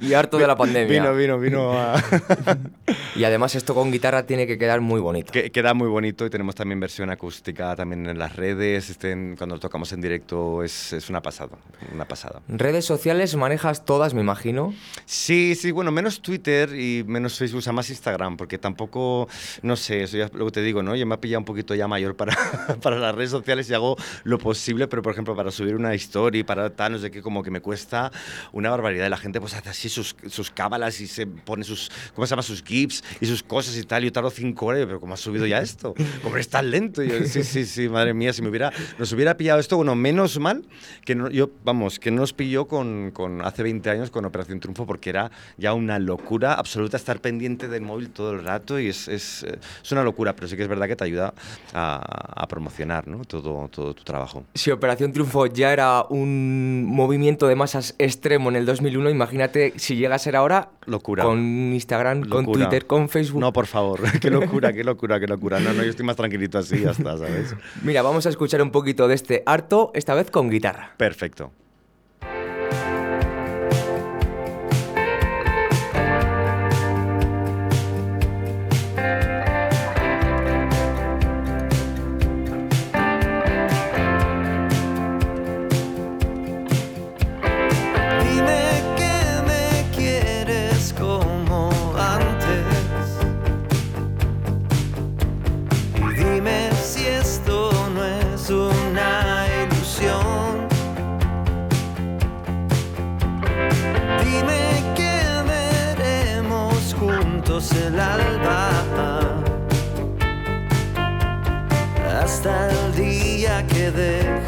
Y 0.00 0.12
harto 0.14 0.38
de 0.38 0.46
la 0.46 0.56
pandemia. 0.56 1.12
Vino, 1.12 1.14
vino, 1.14 1.38
vino 1.38 1.72
a... 1.72 2.02
Y 3.14 3.24
además 3.24 3.54
esto 3.54 3.74
con 3.74 3.92
guitarra 3.92 4.24
tiene 4.24 4.46
que 4.46 4.58
quedar 4.58 4.80
muy 4.80 5.00
bonito. 5.00 5.32
que, 5.32 5.50
queda 5.50 5.74
muy 5.74 5.88
bonito 5.88 6.26
y 6.26 6.30
tenemos 6.30 6.54
también 6.54 6.80
versión 6.80 7.10
acústica 7.10 7.76
también 7.76 8.06
en 8.06 8.18
las 8.18 8.34
redes. 8.34 8.90
Estén, 8.90 9.36
cuando 9.36 9.56
lo 9.56 9.60
tocamos 9.60 9.92
en 9.92 10.00
directo 10.00 10.62
es, 10.62 10.92
es 10.92 11.08
una 11.08 11.20
pasada. 11.20 11.52
Una 11.92 12.06
pasada. 12.06 12.40
Redes 12.48 12.84
sociales 12.84 13.36
manejas 13.36 13.84
todas, 13.84 14.14
me 14.14 14.20
imagino. 14.20 14.74
Sí, 15.04 15.54
sí, 15.54 15.70
bueno, 15.70 15.90
menos 15.90 16.01
Twitter 16.10 16.74
y 16.78 17.04
menos 17.06 17.38
Facebook, 17.38 17.58
o 17.58 17.62
sea, 17.62 17.72
más 17.72 17.88
Instagram, 17.90 18.36
porque 18.36 18.58
tampoco, 18.58 19.28
no 19.62 19.76
sé, 19.76 20.02
eso 20.02 20.16
ya 20.16 20.28
lo 20.32 20.46
que 20.46 20.52
te 20.52 20.62
digo, 20.62 20.82
¿no? 20.82 20.96
Yo 20.96 21.06
me 21.06 21.14
he 21.14 21.18
pillado 21.18 21.40
un 21.40 21.44
poquito 21.44 21.74
ya 21.74 21.88
mayor 21.88 22.16
para, 22.16 22.36
para 22.82 22.98
las 22.98 23.14
redes 23.14 23.30
sociales 23.30 23.68
y 23.70 23.74
hago 23.74 23.96
lo 24.24 24.38
posible, 24.38 24.88
pero 24.88 25.02
por 25.02 25.12
ejemplo, 25.12 25.36
para 25.36 25.50
subir 25.50 25.74
una 25.76 25.94
story, 25.94 26.42
para 26.42 26.70
tal, 26.70 26.92
no 26.92 26.98
sé 26.98 27.10
qué, 27.10 27.22
como 27.22 27.42
que 27.42 27.50
me 27.50 27.60
cuesta 27.60 28.10
una 28.52 28.70
barbaridad. 28.70 29.08
La 29.08 29.16
gente 29.16 29.40
pues 29.40 29.54
hace 29.54 29.70
así 29.70 29.88
sus, 29.88 30.16
sus 30.28 30.50
cábalas 30.50 31.00
y 31.00 31.06
se 31.06 31.26
pone 31.26 31.64
sus, 31.64 31.90
¿cómo 32.14 32.26
se 32.26 32.30
llama? 32.30 32.42
Sus 32.42 32.62
gifs 32.62 33.02
y 33.20 33.26
sus 33.26 33.42
cosas 33.42 33.76
y 33.76 33.84
tal. 33.84 34.04
Yo 34.04 34.12
tardo 34.12 34.30
cinco 34.30 34.66
horas, 34.66 34.84
pero 34.86 35.00
¿cómo 35.00 35.14
has 35.14 35.20
subido 35.20 35.46
ya 35.46 35.60
esto? 35.60 35.94
¿Cómo 36.22 36.36
eres 36.36 36.48
tan 36.48 36.70
lento? 36.70 37.02
Y 37.02 37.08
yo, 37.08 37.24
sí, 37.24 37.44
sí, 37.44 37.64
sí, 37.64 37.88
madre 37.88 38.14
mía, 38.14 38.32
si 38.32 38.42
me 38.42 38.48
hubiera, 38.48 38.72
nos 38.98 39.12
hubiera 39.12 39.36
pillado 39.36 39.60
esto, 39.60 39.76
bueno, 39.76 39.94
menos 39.94 40.38
mal 40.38 40.64
que 41.04 41.14
no, 41.14 41.30
yo, 41.30 41.50
vamos, 41.64 41.98
que 41.98 42.10
no 42.10 42.20
nos 42.20 42.32
pilló 42.32 42.66
con, 42.66 43.10
con 43.12 43.42
hace 43.42 43.62
20 43.62 43.90
años 43.90 44.10
con 44.10 44.24
Operación 44.24 44.60
Triunfo 44.60 44.86
porque 44.86 45.10
era 45.10 45.30
ya 45.56 45.74
una 45.74 45.91
locura 45.98 46.54
absoluta 46.54 46.96
estar 46.96 47.20
pendiente 47.20 47.68
del 47.68 47.82
móvil 47.82 48.10
todo 48.10 48.32
el 48.32 48.44
rato 48.44 48.78
y 48.78 48.88
es, 48.88 49.08
es, 49.08 49.42
eh, 49.44 49.58
es 49.82 49.92
una 49.92 50.02
locura, 50.02 50.34
pero 50.34 50.48
sí 50.48 50.56
que 50.56 50.62
es 50.62 50.68
verdad 50.68 50.86
que 50.86 50.96
te 50.96 51.04
ayuda 51.04 51.34
a, 51.72 52.42
a 52.42 52.48
promocionar 52.48 53.08
¿no? 53.08 53.24
todo, 53.24 53.68
todo 53.68 53.94
tu 53.94 54.04
trabajo. 54.04 54.44
Si 54.54 54.70
Operación 54.70 55.12
Triunfo 55.12 55.46
ya 55.46 55.72
era 55.72 56.04
un 56.08 56.84
movimiento 56.86 57.46
de 57.46 57.56
masas 57.56 57.94
extremo 57.98 58.50
en 58.50 58.56
el 58.56 58.66
2001, 58.66 59.10
imagínate 59.10 59.72
si 59.76 59.96
llega 59.96 60.16
a 60.16 60.18
ser 60.18 60.36
ahora 60.36 60.70
Locura. 60.86 61.24
con 61.24 61.38
Instagram, 61.72 62.28
con. 62.28 62.46
Twitter, 62.46 62.86
con 62.86 63.08
Facebook. 63.08 63.40
No, 63.40 63.52
por 63.52 63.66
favor, 63.66 64.00
qué 64.20 64.30
locura, 64.30 64.72
qué 64.72 64.84
locura, 64.84 65.20
qué 65.20 65.26
locura. 65.26 65.60
No, 65.60 65.72
no, 65.72 65.82
yo 65.82 65.90
estoy 65.90 66.04
más 66.04 66.16
tranquilito 66.16 66.58
así, 66.58 66.80
ya 66.80 66.90
está, 66.90 67.16
¿sabes? 67.16 67.54
Mira, 67.82 68.02
vamos 68.02 68.26
a 68.26 68.28
escuchar 68.28 68.62
un 68.62 68.70
poquito 68.70 69.08
de 69.08 69.14
este 69.14 69.42
harto, 69.46 69.90
esta 69.94 70.14
vez 70.14 70.30
con 70.30 70.50
guitarra. 70.50 70.94
Perfecto. 70.96 71.52
El 107.76 107.98
alba. 107.98 108.70
Hasta 112.22 112.70
el 112.70 112.94
día 112.94 113.66
que 113.66 113.90
de 113.90 114.41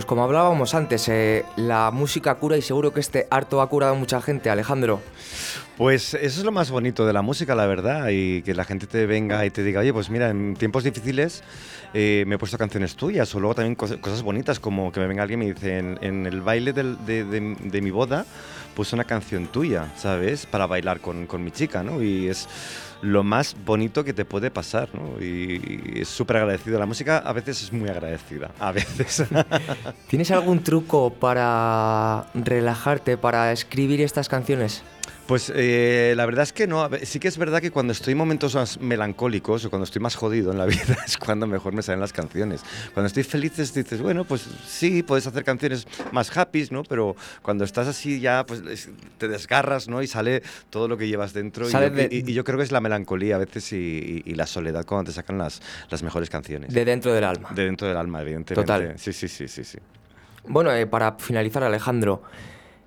pues 0.00 0.06
como 0.06 0.24
hablábamos 0.24 0.74
antes, 0.74 1.06
eh, 1.10 1.44
la 1.56 1.90
música 1.90 2.34
cura 2.36 2.56
y 2.56 2.62
seguro 2.62 2.90
que 2.90 3.00
este 3.00 3.26
harto 3.30 3.60
ha 3.60 3.68
curado 3.68 3.92
a 3.92 3.96
mucha 3.98 4.22
gente, 4.22 4.48
Alejandro. 4.48 5.02
Pues 5.76 6.14
eso 6.14 6.40
es 6.40 6.42
lo 6.42 6.52
más 6.52 6.70
bonito 6.70 7.04
de 7.04 7.12
la 7.12 7.20
música, 7.20 7.54
la 7.54 7.66
verdad, 7.66 8.08
y 8.10 8.40
que 8.40 8.54
la 8.54 8.64
gente 8.64 8.86
te 8.86 9.04
venga 9.04 9.44
y 9.44 9.50
te 9.50 9.62
diga, 9.62 9.80
oye, 9.80 9.92
pues 9.92 10.08
mira, 10.08 10.30
en 10.30 10.56
tiempos 10.56 10.84
difíciles 10.84 11.42
eh, 11.92 12.24
me 12.26 12.36
he 12.36 12.38
puesto 12.38 12.56
canciones 12.56 12.96
tuyas, 12.96 13.34
o 13.34 13.40
luego 13.40 13.56
también 13.56 13.76
cos- 13.76 14.00
cosas 14.00 14.22
bonitas, 14.22 14.58
como 14.58 14.90
que 14.90 15.00
me 15.00 15.06
venga 15.06 15.22
alguien 15.22 15.42
y 15.42 15.46
me 15.48 15.52
dice, 15.52 15.76
en, 15.78 16.26
el 16.26 16.40
baile 16.40 16.72
de, 16.72 17.80
mi 17.82 17.90
boda, 17.90 18.24
puse 18.74 18.94
una 18.94 19.04
canción 19.04 19.48
tuya, 19.48 19.92
¿sabes? 19.98 20.46
Para 20.46 20.66
bailar 20.66 21.00
con 21.00 21.44
mi 21.44 21.50
chica, 21.50 21.82
¿no? 21.82 22.02
Y 22.02 22.28
es 22.28 22.48
lo 23.02 23.22
más 23.22 23.56
bonito 23.64 24.04
que 24.04 24.12
te 24.12 24.24
puede 24.24 24.50
pasar, 24.50 24.88
¿no? 24.94 25.22
Y, 25.22 26.00
es 26.00 26.08
súper 26.08 26.38
agradecido. 26.38 26.78
La 26.78 26.86
música 26.86 27.18
a 27.18 27.32
veces 27.32 27.62
es 27.62 27.72
muy 27.72 27.88
agradecida, 27.88 28.50
a 28.58 28.72
veces. 28.72 29.24
¿Tienes 30.08 30.30
algún 30.30 30.62
truco 30.62 31.10
para 31.10 32.26
relajarte, 32.34 33.16
para 33.16 33.52
escribir 33.52 34.00
estas 34.00 34.28
canciones? 34.28 34.82
Pues 35.30 35.52
eh, 35.54 36.12
la 36.16 36.26
verdad 36.26 36.42
es 36.42 36.52
que 36.52 36.66
no. 36.66 36.90
Sí 37.04 37.20
que 37.20 37.28
es 37.28 37.38
verdad 37.38 37.60
que 37.60 37.70
cuando 37.70 37.92
estoy 37.92 38.12
en 38.12 38.18
momentos 38.18 38.56
más 38.56 38.80
melancólicos 38.80 39.64
o 39.64 39.70
cuando 39.70 39.84
estoy 39.84 40.02
más 40.02 40.16
jodido 40.16 40.50
en 40.50 40.58
la 40.58 40.66
vida 40.66 40.96
es 41.06 41.16
cuando 41.16 41.46
mejor 41.46 41.72
me 41.72 41.82
salen 41.82 42.00
las 42.00 42.12
canciones. 42.12 42.62
Cuando 42.94 43.06
estoy 43.06 43.22
feliz 43.22 43.56
dices, 43.56 44.02
bueno, 44.02 44.24
pues 44.24 44.44
sí, 44.66 45.04
puedes 45.04 45.28
hacer 45.28 45.44
canciones 45.44 45.86
más 46.10 46.36
happy, 46.36 46.66
¿no? 46.72 46.82
Pero 46.82 47.14
cuando 47.42 47.62
estás 47.62 47.86
así 47.86 48.18
ya, 48.18 48.44
pues 48.44 48.60
es- 48.68 48.88
te 49.18 49.28
desgarras, 49.28 49.86
¿no? 49.86 50.02
Y 50.02 50.08
sale 50.08 50.42
todo 50.68 50.88
lo 50.88 50.98
que 50.98 51.06
llevas 51.06 51.32
dentro. 51.32 51.68
Y 51.68 51.70
Sale 51.70 51.90
yo, 51.90 51.94
de- 51.94 52.08
y- 52.10 52.28
y 52.28 52.34
yo 52.34 52.42
creo 52.42 52.58
que 52.58 52.64
es 52.64 52.72
la 52.72 52.80
melancolía 52.80 53.36
a 53.36 53.38
veces 53.38 53.72
y 53.72 54.34
la 54.34 54.46
soledad 54.48 54.84
cuando 54.84 55.10
te 55.10 55.14
sacan 55.14 55.38
las, 55.38 55.62
las 55.90 56.02
mejores 56.02 56.28
canciones. 56.28 56.74
De 56.74 56.84
dentro 56.84 57.14
del 57.14 57.22
alma. 57.22 57.50
De 57.54 57.66
dentro 57.66 57.86
del 57.86 57.96
alma, 57.98 58.20
evidentemente. 58.22 58.62
Total. 58.66 58.98
Sí, 58.98 59.12
sí, 59.12 59.28
sí, 59.28 59.46
sí, 59.46 59.62
sí. 59.62 59.78
Bueno, 60.48 60.72
eh, 60.74 60.88
para 60.88 61.12
finalizar, 61.20 61.62
Alejandro, 61.62 62.24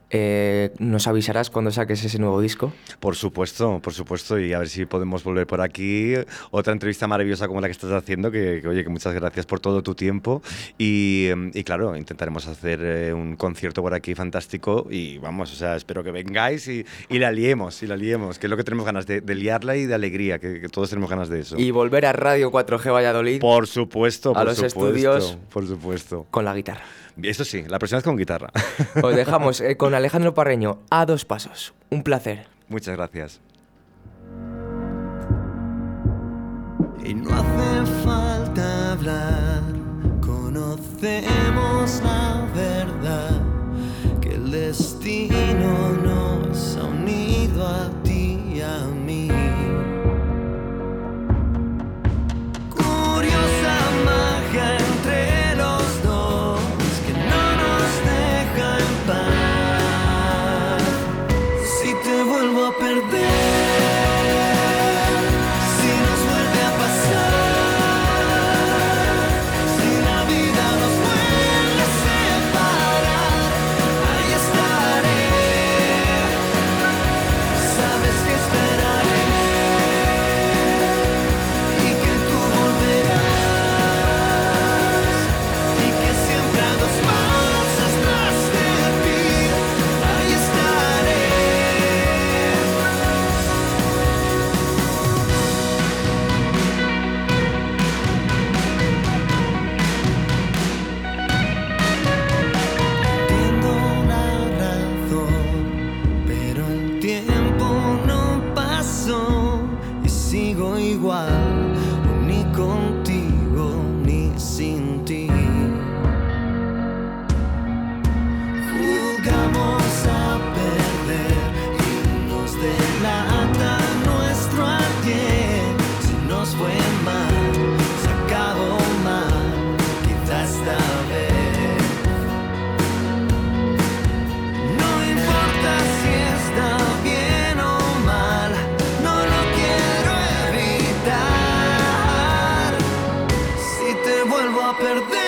eh, 0.10 0.72
¿nos 0.80 1.08
avisarás 1.08 1.50
cuando 1.50 1.72
saques 1.72 2.04
ese 2.04 2.20
nuevo 2.20 2.40
disco? 2.42 2.74
Por 3.00 3.16
supuesto, 3.16 3.80
por 3.82 3.94
supuesto, 3.94 4.40
y 4.40 4.54
a 4.54 4.60
ver 4.60 4.70
si 4.70 4.86
podemos 4.86 5.24
volver 5.24 5.48
por 5.48 5.62
aquí. 5.62 6.14
Otra 6.52 6.74
entrevista 6.74 7.08
maravillosa 7.08 7.48
como 7.48 7.62
la 7.62 7.68
que 7.68 7.72
estás 7.72 7.92
haciendo, 7.92 8.32
que, 8.32 8.60
que, 8.62 8.68
oye, 8.68 8.84
que 8.84 8.90
muchas 8.90 9.14
gracias 9.14 9.46
por 9.46 9.60
todo 9.60 9.82
tu 9.82 9.96
tiempo. 9.96 10.42
Y, 10.78 11.30
y 11.54 11.64
claro, 11.64 11.96
intentaremos 11.96 12.48
hacer 12.48 12.80
eh, 12.84 13.14
un 13.14 13.36
concierto 13.36 13.82
por 13.82 13.94
aquí 13.94 14.16
fantástico 14.16 14.88
y 14.90 15.18
vamos, 15.18 15.52
o 15.52 15.56
sea, 15.56 15.76
espero 15.76 16.04
que 16.04 16.12
vengáis 16.12 16.68
y, 16.68 16.86
y 17.10 17.20
la 17.20 17.32
liemos, 17.32 17.82
y 17.84 17.88
la 17.88 17.98
liemos, 17.98 18.40
que 18.40 18.48
es 18.48 18.52
lo 18.52 18.58
que 18.58 18.64
tenemos 18.64 18.86
ganas 18.86 19.08
de, 19.08 19.22
de 19.22 19.36
liarla 19.36 19.76
y 19.76 19.86
de 19.86 19.96
alegría, 19.96 20.40
que, 20.40 20.62
que 20.62 20.70
todos 20.70 20.90
tenemos 20.90 21.10
ganas 21.10 21.30
de 21.30 21.40
eso. 21.40 21.58
Y 21.58 21.72
volver 21.72 22.06
a 22.06 22.14
Radio 22.14 22.52
4G 22.52 22.92
Valladolid 22.94 23.40
por 23.40 23.68
supuesto, 23.68 24.32
a 24.32 24.34
por 24.34 24.46
los 24.46 24.56
supuesto, 24.56 24.86
estudios. 24.88 25.38
Por 25.52 25.68
supuesto. 25.68 26.26
con 26.30 26.46
la 26.46 26.54
guitarra. 26.56 26.84
Eso 27.22 27.46
sí, 27.46 27.64
la 27.68 27.80
próxima 27.80 27.98
vez 27.98 28.04
con 28.04 28.18
guitarra. 28.18 28.50
Os 29.04 29.16
dejamos 29.16 29.62
eh, 29.62 29.78
con 29.78 29.94
Alejandro 29.94 30.34
Parreño 30.34 30.80
a 30.90 31.06
dos 31.06 31.26
pasos. 31.26 31.74
Un 31.90 32.04
placer. 32.04 32.48
Muchas 32.68 32.96
gracias. 32.96 33.40
Y 37.04 37.14
no 37.14 37.30
hace 37.32 37.92
falta 38.04 38.94
hablar, 38.94 39.62
conocemos 40.22 42.02
la 42.02 42.48
verdad, 42.56 43.42
perder. 144.84 145.23